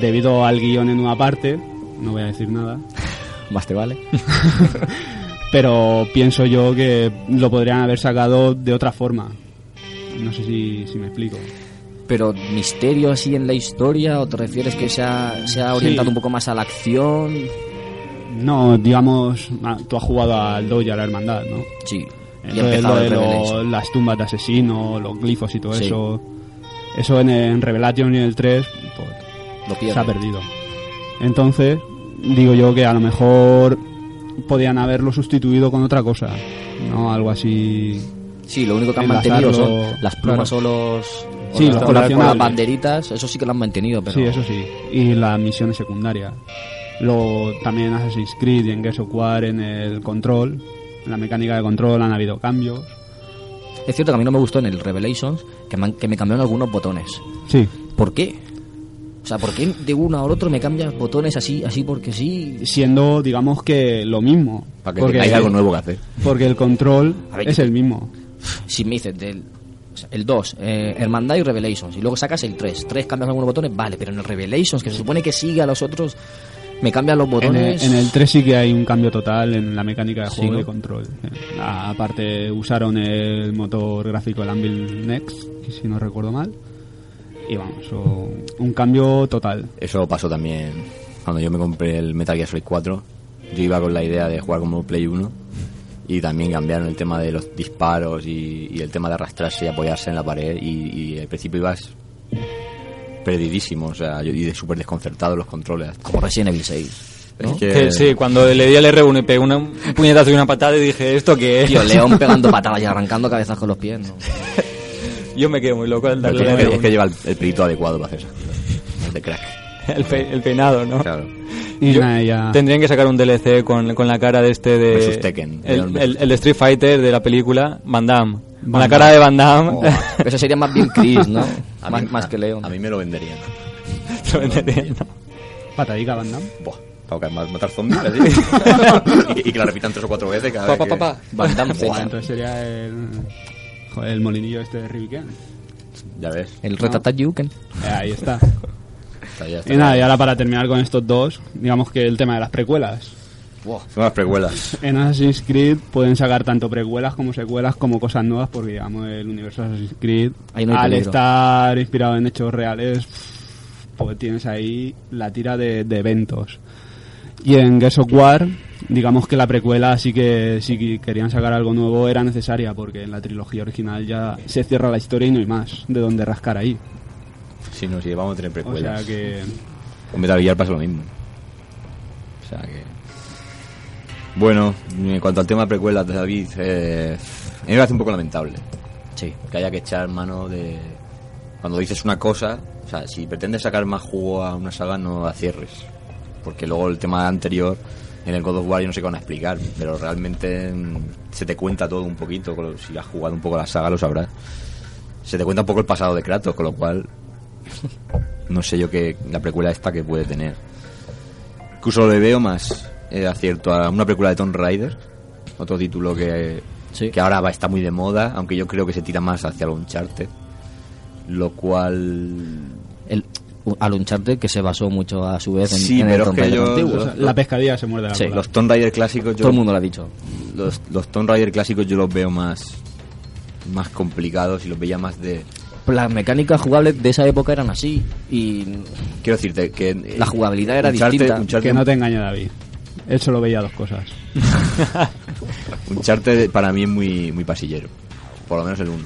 [0.00, 1.58] Debido al guion en una parte,
[2.00, 2.78] no voy a decir nada,
[3.50, 3.98] Más te vale.
[5.54, 9.30] pero pienso yo que lo podrían haber sacado de otra forma.
[10.18, 11.36] No sé si, si me explico.
[12.08, 16.06] Pero misterio así en la historia, o te refieres que se ha, se ha orientado
[16.06, 16.08] Sí.
[16.08, 17.32] un poco más a la acción.
[18.40, 21.62] No, digamos, ah, tú has jugado al 2 y a la hermandad, ¿no?
[21.84, 22.04] Sí.
[22.42, 23.70] Entonces, lo de lo- Revelation.
[23.70, 25.84] las tumbas de asesinos, los glifos y todo Sí.
[25.84, 26.20] eso,
[26.98, 29.08] eso en, en Revelation y en el 3 pues,
[29.80, 30.40] Lo se ha perdido.
[31.20, 31.78] Entonces,
[32.24, 33.78] digo yo que a lo mejor
[34.48, 36.28] podían haberlo sustituido con otra cosa,
[36.90, 37.12] ¿no?
[37.12, 38.00] Algo así.
[38.46, 40.66] Sí, lo único que han mantenido son las plumas claro.
[40.66, 40.68] o
[40.98, 41.06] los...
[41.54, 44.14] o Sí, los con las- banderitas, eso sí que lo han mantenido, pero...
[44.16, 44.64] Sí, eso sí.
[44.92, 46.34] Y las misiones secundarias.
[47.00, 50.60] Luego también en Assassin's Creed y en Gears of War en el control,
[51.04, 52.80] en la mecánica de control han habido cambios.
[53.86, 56.06] Es cierto que a mí no me gustó en el Revelations que me, han- que
[56.08, 57.06] me cambiaron algunos botones.
[57.48, 57.66] Sí.
[57.96, 58.36] ¿Por qué?
[59.24, 62.58] O sea, ¿por qué de uno al otro me cambias botones así, así porque sí?
[62.64, 64.66] Siendo, digamos que lo mismo.
[64.82, 65.98] Para que porque, tengáis algo nuevo que hacer.
[66.22, 68.10] Porque el control A ver, es el mismo.
[68.66, 69.42] Si me dices del
[69.94, 72.86] o sea, el 2, eh, Hermandad y Revelations, y luego sacas el 3.
[72.86, 75.66] 3 cambias algunos botones, vale, pero en el Revelations, que se supone que sigue a
[75.66, 76.16] los otros,
[76.82, 77.82] me cambian los En el, botones.
[77.84, 80.52] en el 3 sí que hay un cambio total en la mecánica de Sí, juego
[80.52, 80.58] ¿no?
[80.58, 81.04] de control.
[81.22, 85.38] Eh, a- Aparte usaron el motor gráfico del Anvil Next,
[85.70, 86.50] si no recuerdo mal.
[87.48, 88.28] Y vamos, o-
[88.58, 89.66] un cambio total.
[89.80, 90.72] Eso pasó también
[91.24, 93.02] cuando yo me compré el Metal Gear Solid 4.
[93.56, 95.30] Yo iba con la idea de jugar como Play 1
[96.08, 99.68] y también cambiaron el tema de los disparos y, y el tema de arrastrarse y
[99.68, 101.90] apoyarse en la pared y, y al principio ibas
[103.24, 105.90] perdidísimo, o sea, yo y de súper desconcertado los controles.
[106.02, 107.10] Como Resident Evil 6.
[107.40, 107.50] ¿no?
[107.52, 110.34] Es que- Que sí, cuando le di al R1 y pegué una- un puñetazo y
[110.34, 111.68] una patada y dije, ¿esto qué es?
[111.68, 114.14] Tío, León pegando patadas y arrancando cabezas con los pies, ¿no?
[115.36, 116.80] Yo me quedo muy loco al darle que, es R1.
[116.80, 118.28] que lleva el, el pelito adecuado para hacer.
[119.06, 119.40] El de crack.
[119.96, 120.98] el, pe- el peinado, ¿no?
[121.00, 121.26] Claro.
[121.80, 124.78] Y Yo- nada, ya- Tendrían que sacar un DLC con, con la cara de este
[124.78, 124.94] de...
[124.94, 125.60] Versus Tekken.
[125.64, 128.34] El, el- el de Street Fighter de la película, Van Damme.
[128.62, 129.70] Con Van la cara de Van Damme.
[129.74, 129.82] Oh.
[130.24, 131.44] Eso sería más bien Chris, ¿no?
[131.82, 132.64] A más, mí- más que León.
[132.64, 133.36] A mí me lo venderían.
[134.32, 135.06] Lo venderían, ¿no?
[135.76, 136.46] Patadica Van Damme.
[136.64, 136.76] Buah,
[137.18, 138.18] para ma- matar zombies así.
[139.44, 141.12] y, y que la repitan tres o cuatro veces cada Pa, vez pa, que- pa,
[141.14, 141.20] pa.
[141.32, 142.92] Van Damme Buah, entonces sería el,
[143.94, 145.26] joder, el molinillo este de Ribiken.
[146.20, 146.52] Ya ves.
[146.62, 147.46] El Retatat Yuken.
[147.46, 148.38] Eh, ahí está.
[149.22, 152.16] Está ya, está Y nada, y ahora para terminar con estos dos, digamos que el
[152.16, 153.12] tema de las precuelas.
[153.64, 154.76] Son las precuelas.
[154.82, 159.26] En Assassin's Creed pueden sacar tanto precuelas como secuelas como cosas nuevas porque digamos el
[159.26, 161.10] universo de Assassin's Creed Ahí no hay al peligro.
[161.10, 163.06] estar inspirado en hechos reales
[163.96, 166.60] pues tienes ahí la tira de, de eventos
[167.42, 168.46] y en Gears of War
[168.88, 173.02] digamos que la precuela sí que si que querían sacar algo nuevo era necesaria porque
[173.04, 176.24] en la trilogía original ya se cierra la historia y no hay más de donde
[176.24, 176.76] rascar ahí
[177.72, 179.04] Si no, si vamos a tener o precuelas.
[179.04, 179.42] sea que
[180.10, 181.02] Con Metal Gear pasa lo mismo.
[182.44, 182.82] O sea que.
[184.36, 187.98] Bueno, en cuanto al tema de precuelas de David, eh, a mí me parece un
[187.98, 188.52] poco lamentable.
[189.14, 189.32] Sí.
[189.50, 190.76] Que haya que echar mano de.
[191.60, 195.24] Cuando dices una cosa, o sea, si pretendes sacar más jugo a una saga, no
[195.24, 195.70] la cierres.
[196.42, 197.76] Porque luego el tema anterior,
[198.26, 200.96] en el God of War, yo no sé qué van a explicar, pero realmente mm,
[201.30, 202.54] se te cuenta todo un poquito.
[202.54, 204.28] lo- Si has jugado un poco la saga, lo sabrás.
[205.22, 207.06] Se te cuenta un poco el pasado de Kratos, con lo cual
[208.48, 210.54] no sé yo qué la precuela esta que puede tener.
[211.76, 214.96] Incluso le veo más eh, acierto a una precuela de Tomb Raider,
[215.58, 216.62] otro título que,
[216.92, 217.10] Sí.
[217.10, 219.64] que ahora va está muy de moda, aunque yo creo que se tira más hacia
[219.64, 220.28] el Uncharted,
[221.28, 222.36] lo cual
[223.08, 223.24] El,
[223.78, 226.44] al Uncharted que se basó mucho a su vez en, Sí, en pero el es
[226.44, 226.96] que yo- antiguo.
[226.96, 229.54] o sea, la pescadilla se muerde la Sí, los Tomb Raider clásicos yo Todo el
[229.56, 230.08] mundo lo ha dicho.
[230.56, 232.74] los, los Tomb Raider clásicos yo los veo más
[233.72, 235.42] más complicados y los veía más de
[235.86, 238.64] Las mecánicas jugables de esa época eran así y
[239.22, 241.40] quiero decirte que eh, La jugabilidad era Uncharted- distinta.
[241.40, 242.48] Uncharted- que no te engañe David
[243.08, 244.04] él solo veía dos cosas
[245.90, 247.88] Uncharted para mí es muy, muy pasillero.
[248.48, 248.98] Por lo menos el 1.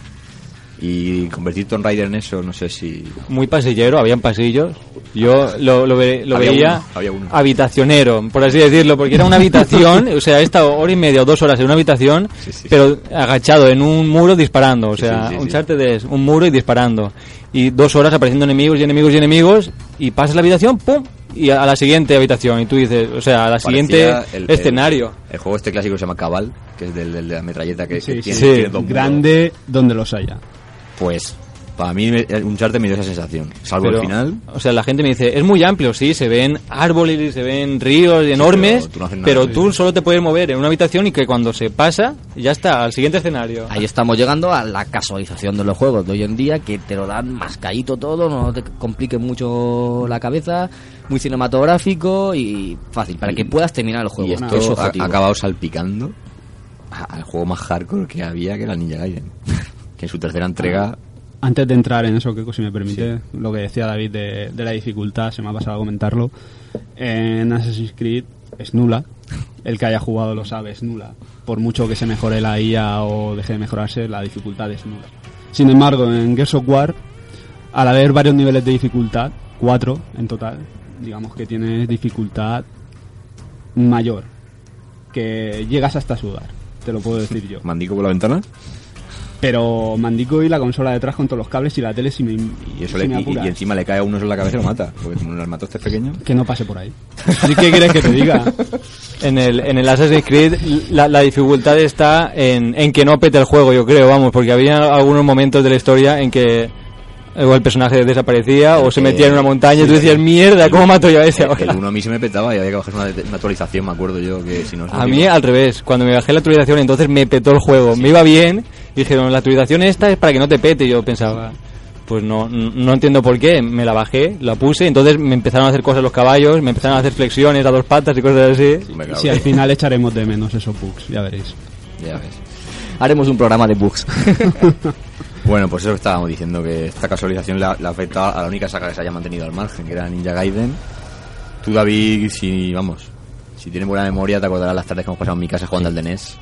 [0.81, 3.03] Y convertir Tomb Raider en eso, no sé si.
[3.29, 4.77] Muy pasillero, habían pasillos.
[5.15, 7.27] Yo lo, lo, ve- lo Había veía uno, había uno.
[7.33, 11.23] habitacionero, por así decirlo, porque era una habitación, o sea, he estado hora y media
[11.23, 14.91] o dos horas en una habitación, Sí, sí, pero agachado en un muro disparando.
[14.91, 17.13] O sea, sí, sí, un charter es un muro y disparando.
[17.53, 21.03] Y dos horas apareciendo enemigos y enemigos y enemigos, y pasas la habitación, ¡pum!
[21.35, 22.61] Y a la siguiente habitación.
[22.61, 25.13] Y tú dices, o sea, a la siguiente el- escenario.
[25.29, 27.87] El, el juego este clásico se llama Cabal, que es del, del de la metralleta
[27.87, 28.45] que, que Sí, tiene, sí.
[28.45, 28.89] tiene dos muros.
[28.89, 30.37] grande donde los haya
[30.99, 31.37] Pues,
[31.79, 33.51] para mí, Uncharted me dio esa sensación.
[33.63, 34.35] Salvo Pero, el final.
[34.53, 37.45] O sea, la gente me dice, es muy amplio, sí, se ven árboles y se
[37.45, 39.25] ven ríos enormes, pero tú no haces nada.
[39.25, 42.17] pero Sí, tú solo te puedes mover en una habitación y que cuando se pasa,
[42.35, 43.67] ya está, al siguiente escenario.
[43.71, 46.97] ahí estamos llegando a la casualización de los juegos de hoy en día que te
[46.97, 50.69] lo dan mascadito todo, no te complique mucho la cabeza,
[51.09, 54.31] muy cinematográfico y fácil para que puedas terminar el juego.
[54.31, 56.11] Y esto es ha, acabado salpicando
[56.91, 59.31] al juego más hardcore que había, que era Ninja Gaiden.
[59.99, 60.97] Que en su tercera entrega.
[61.41, 64.65] Antes de entrar en eso, que si me permite, lo que decía David de, de
[64.65, 66.31] la dificultad, se me ha pasado a comentarlo.
[66.97, 68.25] En Assassin's Creed
[68.59, 69.05] es nula.
[69.65, 71.13] El que haya jugado lo sabe, es nula.
[71.45, 75.05] Por mucho que se mejore la IA o deje de mejorarse, la dificultad es nula.
[75.53, 76.95] Sin embargo, en Gears of War,
[77.73, 79.31] al haber varios niveles de dificultad,
[79.61, 80.59] cuatro en total,
[81.01, 82.65] digamos que tienes dificultad
[83.75, 84.25] mayor,
[85.13, 86.47] que llegas hasta sudar,
[86.85, 87.61] te lo puedo decir yo.
[87.63, 88.41] Mandico por la ventana.
[89.41, 92.33] Pero Mandico y la consola detrás con todos los cables y la tele si me,
[92.33, 94.57] Y, eso si le, me y- y encima le cae a uno en la cabeza
[94.57, 94.93] y lo mata.
[95.03, 96.13] Porque como el armatoste es pequeño.
[96.25, 96.93] Que no pase por ahí.
[97.47, 98.43] ¿Sí ¿Qué quieres que te diga?
[99.23, 100.55] En el, en el Assassin's Creed
[100.91, 104.51] la, la dificultad está en, en que no pete el juego, yo creo, vamos, porque
[104.53, 106.71] había algunos momentos de la historia en que
[107.41, 110.89] o el personaje desaparecía o se metía en una montaña y tú decías, mierda, ¿cómo
[110.89, 111.65] mato yo a ese El, ahora?
[111.71, 113.93] el uno a mí se me petaba y había que bajar una, una actualización, me
[113.93, 114.87] acuerdo yo, que si no...
[114.91, 118.09] A mí al revés, cuando me bajé la actualización entonces me petó el juego, me
[118.09, 118.65] iba bien
[118.99, 120.89] Dijeron, la actualización esta es para que no te pete.
[120.89, 121.53] Yo pensaba,
[122.05, 123.63] pues no, no entiendo por qué.
[123.63, 126.97] Me la bajé, la puse, entonces me empezaron a hacer cosas los caballos, me empezaron
[126.97, 128.79] a hacer flexiones a dos patas y cosas así.
[128.97, 131.55] Cago Si al final echaremos de menos esos bugs, ya veréis.
[132.05, 132.35] Ya ves.
[132.99, 134.05] Haremos un programa de bugs.
[135.45, 138.69] Bueno, pues eso que estábamos diciendo, que esta casualización le ha afectado a la única
[138.69, 140.75] saga que se haya mantenido al margen, que era Ninja Gaiden.
[141.65, 143.05] Tú, David, si, vamos,
[143.57, 145.89] si tienes buena memoria, te acordarás las tardes que hemos pasado en mi casa jugando
[145.89, 146.37] al de NES.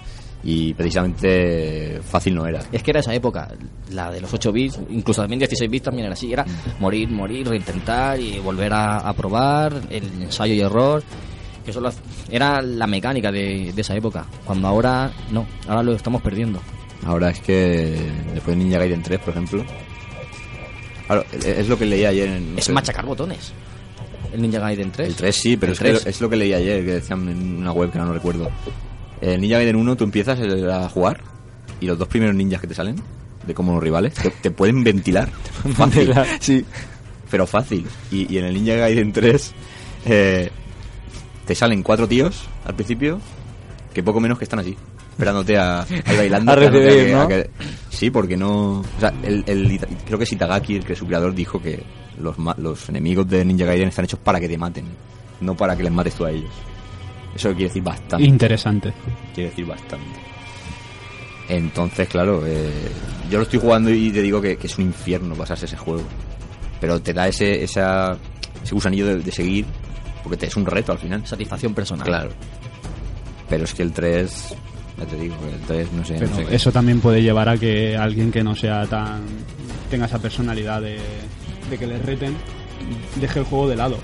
[0.49, 2.61] Y precisamente fácil no era.
[2.71, 3.49] Es que era esa época,
[3.91, 6.47] la de los 8 bits, incluso también 16 bits también era así, era
[6.79, 11.03] morir, morir, reintentar y volver a, a probar, el ensayo y error,
[11.65, 11.91] que eso lo
[12.31, 16.61] era la mecánica de, de esa época, cuando ahora no, ahora lo estamos perdiendo.
[17.05, 17.97] Ahora es que
[18.33, 19.65] después de Ninja Gaiden 3, por ejemplo.
[21.09, 22.53] Claro, e- es lo que leí ayer en.
[22.53, 23.53] no Es sé, machacar botones.
[24.33, 25.09] El Ninja Gaiden 3.
[25.09, 26.05] El 3 sí, pero El es, que 3.
[26.05, 28.49] lo- es lo que leí ayer, que decían en una web que no recuerdo.
[29.21, 31.21] El Ninja Gaiden 1 tú empiezas a jugar
[31.81, 32.97] y los dos primeros ninjas que te salen,
[33.47, 35.31] de como los rivales, te, te pueden ventilar.
[35.75, 36.13] Fácil.
[36.41, 36.65] sí.
[37.31, 37.85] Pero fácil.
[38.13, 39.53] Y, y en el Ninja Gaiden 3
[40.07, 40.51] eh,
[41.45, 43.21] te salen cuatro tíos al principio
[43.93, 44.77] que poco menos que están así.
[45.11, 46.53] Esperándote a, bailando.
[47.23, 47.51] A que-
[47.91, 48.81] sí, porque no.
[48.81, 51.83] O sea, el, el creo que es Itagaki, el que su creador, dijo que
[52.21, 54.85] los, los enemigos de Ninja Gaiden están hechos para que te maten,
[55.41, 56.51] no para que les mates tú a ellos.
[57.37, 58.25] Eso quiere decir bastante.
[58.27, 58.93] Interesante.
[59.35, 60.19] Quiere decir bastante.
[61.49, 62.71] Entonces, claro, eh,
[63.31, 66.03] yo lo estoy jugando y te digo que, que es un infierno pasarse ese juego.
[66.81, 68.17] Pero te da ese, esa,
[68.63, 69.65] ese gusanillo de, de seguir,
[70.23, 71.25] porque te es un reto al final.
[71.27, 72.07] Satisfacción personal.
[72.07, 72.31] Claro.
[73.49, 74.55] Pero es que el 3,
[74.99, 76.15] ya te digo, el 3 no sé.
[76.15, 76.57] no Pero qué.
[76.57, 79.23] eso también puede llevar a que alguien que no sea tan.
[79.89, 80.99] tenga esa personalidad de,
[81.71, 82.35] de que le reten,
[83.21, 83.99] deje el juego de lado.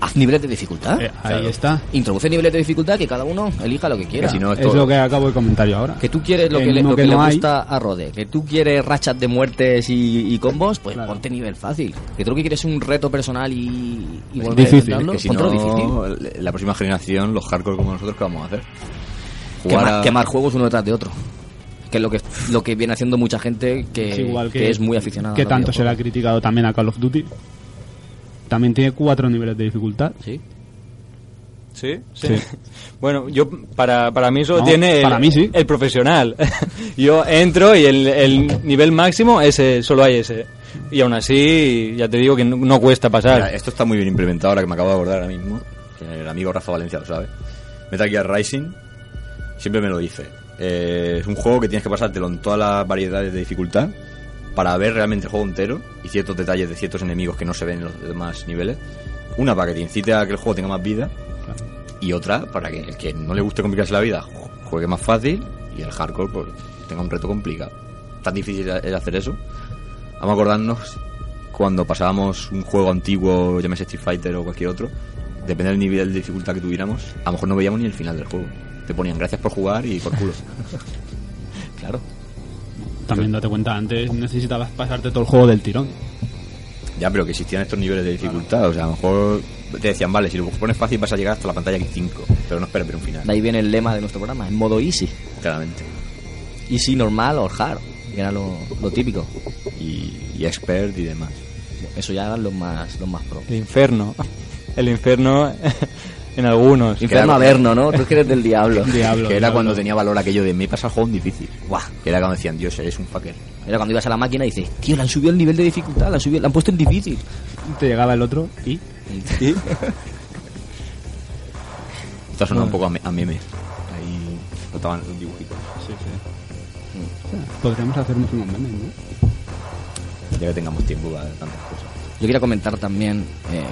[0.00, 1.00] Haz niveles de dificultad.
[1.02, 1.80] Eh, ahí está.
[1.92, 4.28] Introduce niveles de dificultad que cada uno elija lo que quiera.
[4.28, 5.96] Que si no, Es lo que acabo de comentar yo ahora.
[6.00, 7.78] Que tú quieres lo que le, uno lo que que le no hay- gusta a
[7.78, 11.12] Rode, que tú quieres rachas de muertes y, y combos, pues Claro.
[11.12, 11.94] ponte nivel fácil.
[12.16, 15.12] Que tú lo que quieres un reto personal y, y Es volver a difícil, intentarlo,
[15.12, 16.44] que si ponte lo no, difícil.
[16.44, 18.60] la próxima generación, los hardcore como nosotros, ¿qué vamos a hacer?
[19.68, 21.10] Quemar, a- quemar juegos uno detrás de otro.
[21.90, 22.20] Que es lo que,
[22.50, 25.34] lo que viene haciendo mucha gente que, Es igual que, que es muy aficionada.
[25.34, 27.24] Que a tanto se le ha criticado también a Call of Duty.
[28.48, 30.12] También tiene cuatro niveles de dificultad.
[30.24, 30.40] Sí.
[31.72, 32.00] ¿Sí?
[32.14, 32.28] Sí.
[33.00, 35.48] Bueno, yo para, para mí eso No, tiene el, para mí sí.
[35.52, 36.34] el profesional.
[36.96, 40.46] yo entro y el, el nivel máximo ese solo hay ese.
[40.90, 43.36] Y aún así, ya te digo que no, no cuesta pasar.
[43.36, 45.60] Mira, esto está muy bien implementado ahora que me acabo de acordar ahora mismo.
[45.96, 47.26] Que el amigo Rafa Valencia lo sabe.
[47.92, 48.72] Metal Gear Rising
[49.58, 50.24] siempre me lo dice.
[50.58, 53.88] Eh, es un juego que tienes que pasártelo en todas las variedades de dificultad
[54.58, 57.64] para ver realmente el juego entero y ciertos detalles de ciertos enemigos que no se
[57.64, 58.76] ven en los demás niveles.
[59.36, 61.08] Una para que te incite a que el juego tenga más vida
[62.00, 65.00] y otra para que el que no le guste complicarse la vida ju- juegue más
[65.00, 65.44] fácil
[65.76, 66.46] y el hardcore pues
[66.88, 67.70] tenga un reto complicado.
[68.24, 69.36] Tan difícil es hacer eso.
[70.14, 70.98] Vamos a acordarnos
[71.52, 74.90] cuando pasábamos un juego antiguo, llámese Street Fighter o cualquier otro,
[75.46, 78.16] depende del nivel de dificultad que tuviéramos, a lo mejor no veíamos ni el final
[78.16, 78.46] del juego.
[78.88, 80.32] Te ponían gracias por jugar y por culo.
[81.78, 82.00] Claro.
[83.08, 85.88] También date cuenta, antes necesitabas pasarte todo el juego del tirón.
[87.00, 88.68] ya, pero que existían estos niveles de dificultad.
[88.68, 89.40] O sea, a lo mejor
[89.80, 92.60] te decían, vale, si lo pones fácil vas a llegar hasta la pantalla 5, pero
[92.60, 93.26] no esperes ver un final.
[93.26, 95.08] De ahí viene el lema de nuestro programa, en modo easy.
[95.42, 95.82] Claramente.
[96.70, 97.78] Easy, normal o hard,
[98.14, 99.26] que era lo, lo típico.
[99.80, 101.30] Y, y expert y demás.
[101.96, 103.42] Eso ya eran los más, los más pro.
[103.48, 104.14] El infierno.
[104.76, 105.52] El infierno
[106.38, 107.02] en algunos.
[107.02, 107.90] Infierno Averno, ¿no?
[107.92, 108.84] Tú que eres del diablo.
[108.86, 109.28] Diablo.
[109.28, 109.54] que era diablo.
[109.54, 111.48] cuando tenía valor aquello de me he pasado el juego en difícil.
[111.68, 111.82] Guau.
[112.02, 113.34] Que era cuando decían, Dios, eres un fucker.
[113.66, 115.64] Era cuando ibas a la máquina y dices, tío, le han subido el nivel de
[115.64, 117.18] dificultad, le han, subido, le han puesto en difícil.
[117.80, 118.78] Te llegaba el otro y.
[122.32, 123.32] Esto suena un poco a, me- a meme.
[123.34, 124.38] Ahí
[124.72, 125.54] notaban un dibujito.
[125.86, 127.00] Sí, sí.
[127.62, 130.38] Podríamos hacernos unos memes, ¿no?
[130.40, 131.58] Ya que tengamos tiempo para tantas.
[132.20, 133.64] Yo quería comentar también eh,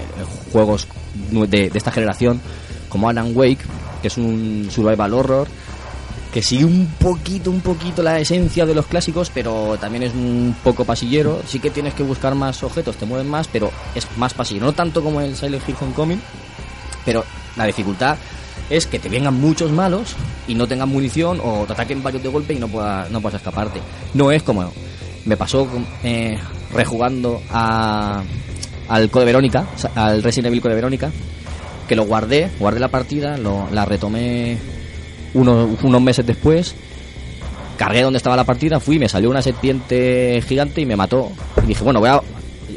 [0.53, 0.87] juegos
[1.31, 2.41] de, esta generación,
[2.89, 3.65] como Alan Wake,
[4.01, 5.49] que es un survival horror,
[6.33, 10.55] que sigue un poquito, un poquito la esencia de los clásicos, pero también es un
[10.63, 11.41] poco pasillero.
[11.47, 14.67] Sí que tienes que buscar más objetos, te mueven más, pero es más pasillero.
[14.67, 16.21] No tanto como el Silent Hill Homecoming,
[17.05, 17.25] pero
[17.57, 18.17] la dificultad
[18.69, 20.15] es que te vengan muchos malos
[20.47, 23.41] y no tengan munición o te ataquen varios de golpe y no puedas, no puedas
[23.41, 23.81] escaparte.
[24.15, 24.73] No es como
[25.25, 25.69] me pasó
[26.03, 26.39] eh,
[26.77, 28.23] rejugando a,
[28.89, 31.11] al Code Verónica, o sea, al Resident Evil Code Verónica,
[31.89, 34.59] que lo guardé, guardé la partida, lo, la retomé
[35.35, 36.75] unos, unos meses después,
[37.77, 41.31] cargué donde estaba la partida, fui, me salió una serpiente gigante y me mató.
[41.63, 42.21] Y dije, bueno, voy a...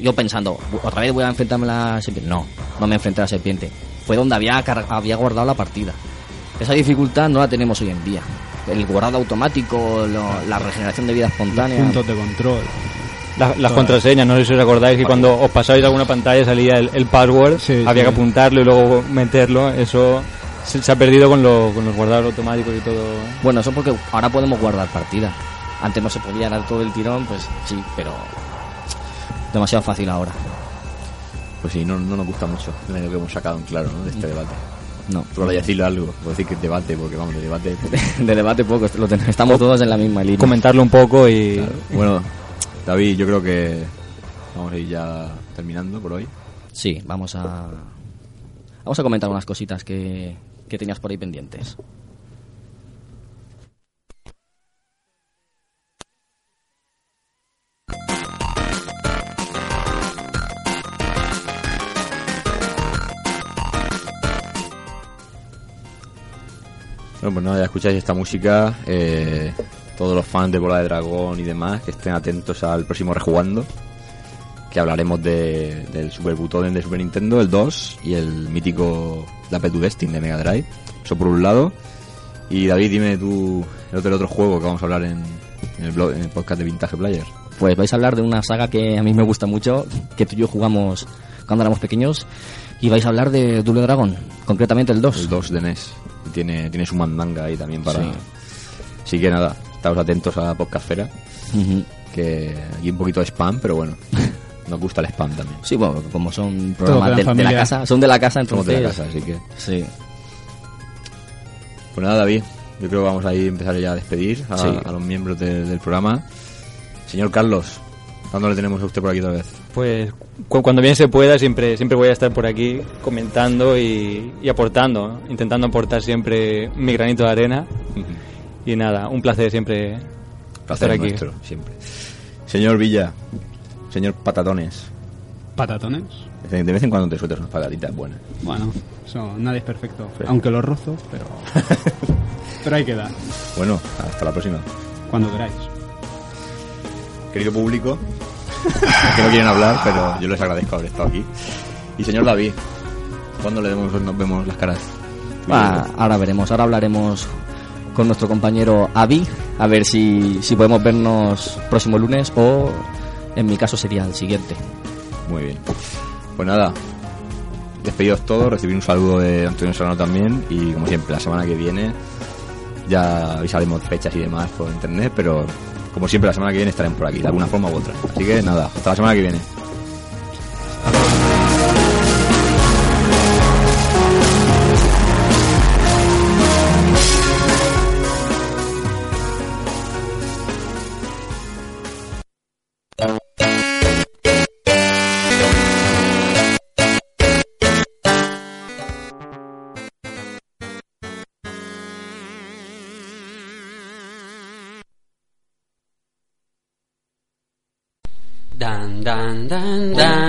[0.02, 2.30] Yo pensando, otra vez voy a enfrentarme a la serpiente.
[2.30, 2.46] No,
[2.80, 3.70] no me enfrenté a la serpiente.
[4.06, 4.58] Fue donde había,
[4.90, 5.94] había guardado la partida.
[6.60, 8.22] Esa dificultad no la tenemos hoy en día.
[8.72, 11.80] el guardado automático, lo- la regeneración de vida espontánea.
[11.84, 12.60] Puntos de control.
[13.40, 16.74] La- las contraseñas, no sé si os acordáis que cuando os pasabais alguna pantalla salía
[16.78, 18.10] el, el password, Sí, había sí.
[18.10, 20.22] que apuntarlo y luego meterlo, eso
[20.66, 23.02] se, se ha perdido con, lo- con los guardados automáticos y todo.
[23.42, 25.32] Bueno, eso porque ahora podemos guardar partida.
[25.82, 28.12] Antes no se podía dar todo el tirón, pues sí, pero
[29.54, 30.32] demasiado fácil ahora.
[31.62, 34.04] Pues sí, no, no nos gusta mucho lo que hemos sacado en claro ¿no?
[34.06, 34.50] de este debate.
[35.10, 37.76] No, Tú ahora decirle algo, puedo decir que es debate, porque vamos, de debate.
[38.20, 40.38] de debate poco, lo estamos todos en la misma línea.
[40.40, 41.72] Comentarlo un poco y Claro.
[41.92, 42.24] Bueno,
[42.90, 43.84] David, yo creo que
[44.56, 46.28] vamos a ir ya terminando por hoy.
[46.72, 47.70] Sí, vamos a
[48.84, 50.36] vamos a comentar unas cositas que,
[50.68, 51.78] que tenías por ahí pendientes.
[67.22, 68.76] Bueno, pues nada, ya escucháis esta música.
[68.88, 69.54] eh,
[70.00, 73.66] todos los fans de Bola de Dragón y demás, que estén atentos al próximo Rejugando.
[74.72, 79.74] Que hablaremos de, del Super Butoden de Super Nintendo, el 2, y el mítico Dapper
[79.74, 80.66] to Destiny de Mega Drive.
[81.04, 81.74] Eso por un lado.
[82.50, 85.22] Y David, dime tú el otro, el otro juego que vamos a hablar en,
[85.80, 87.26] en el, blog, en el podcast de Vintage Player.
[87.60, 89.86] Pues vais a hablar de una saga que a mí me gusta mucho,
[90.16, 91.08] que tú y yo jugamos
[91.46, 92.26] cuando éramos pequeños,
[92.80, 95.20] y vais a hablar de Double Dragon, concretamente el 2.
[95.20, 95.94] El 2 de NES.
[96.32, 98.00] Tiene, tiene su mandanga ahí también para.
[98.00, 98.12] Sí.
[99.04, 101.10] Así que nada, estamos atentos a la podcastfera.
[101.54, 101.84] Ujú.
[102.14, 103.96] Que aquí un poquito de spam, pero bueno,
[104.68, 105.58] nos gusta el spam también.
[105.64, 108.76] Sí, bueno, como son programas de, la casa, son de la casa, Somos entonces...
[108.76, 109.38] de la casa, así que.
[109.58, 109.86] Sí.
[111.96, 112.44] Pues nada, David,
[112.82, 114.68] yo creo que vamos a ir a empezar ya a despedir a, Sí.
[114.86, 116.24] a los miembros de- del programa.
[117.08, 117.80] Señor Carlos,
[118.32, 119.46] ¿cuándo le tenemos a usted por aquí otra vez?
[119.74, 120.12] pues
[120.48, 124.50] cu- cuando bien se pueda siempre siempre voy a estar por aquí comentando y, y
[124.50, 125.20] aportando, ¿no?
[125.30, 127.68] intentando aportar siempre mi granito de arena
[128.72, 129.98] y nada, un placer siempre
[130.68, 131.00] Placer estar aquí.
[131.00, 131.74] nuestro, siempre.
[132.46, 133.12] Señor Villa,
[133.90, 134.84] señor Patatones,
[135.56, 136.04] Patatones.
[136.50, 138.20] de vez en cuando te sueltas unas patatitas buenas.
[138.44, 138.72] Bueno,
[139.06, 140.08] eso, nadie es perfecto.
[140.28, 141.26] Aunque los rozo, pero.
[142.64, 143.10] pero hay que dar.
[143.58, 144.60] Bueno, hasta la próxima.
[145.10, 145.54] Cuando queráis.
[147.34, 147.98] Querido público,
[149.16, 151.26] que no quieren hablar, pero yo les agradezco haber estado aquí.
[151.98, 152.52] Y señor David,
[153.42, 154.80] ¿cuándo le vemos, nos vemos las caras?
[155.50, 157.28] Ah, ahora veremos, ahora hablaremos
[158.00, 159.28] con nuestro compañero Avi,
[159.58, 162.72] a ver si, si podemos vernos próximo lunes o
[163.36, 164.56] en mi caso sería el siguiente.
[165.28, 165.58] Muy bien.
[166.38, 166.74] Pues nada,
[167.84, 171.56] despedidos todos, recibir un saludo de Antonio Serrano también y como siempre, la semana que
[171.56, 171.92] viene
[172.88, 175.46] ya avisaremos fechas y demás por internet, pero
[175.94, 177.94] como siempre la semana que viene estaremos por aquí, de alguna forma u otra.
[178.10, 179.40] Así que nada, hasta la semana que viene.
[209.70, 210.29] and I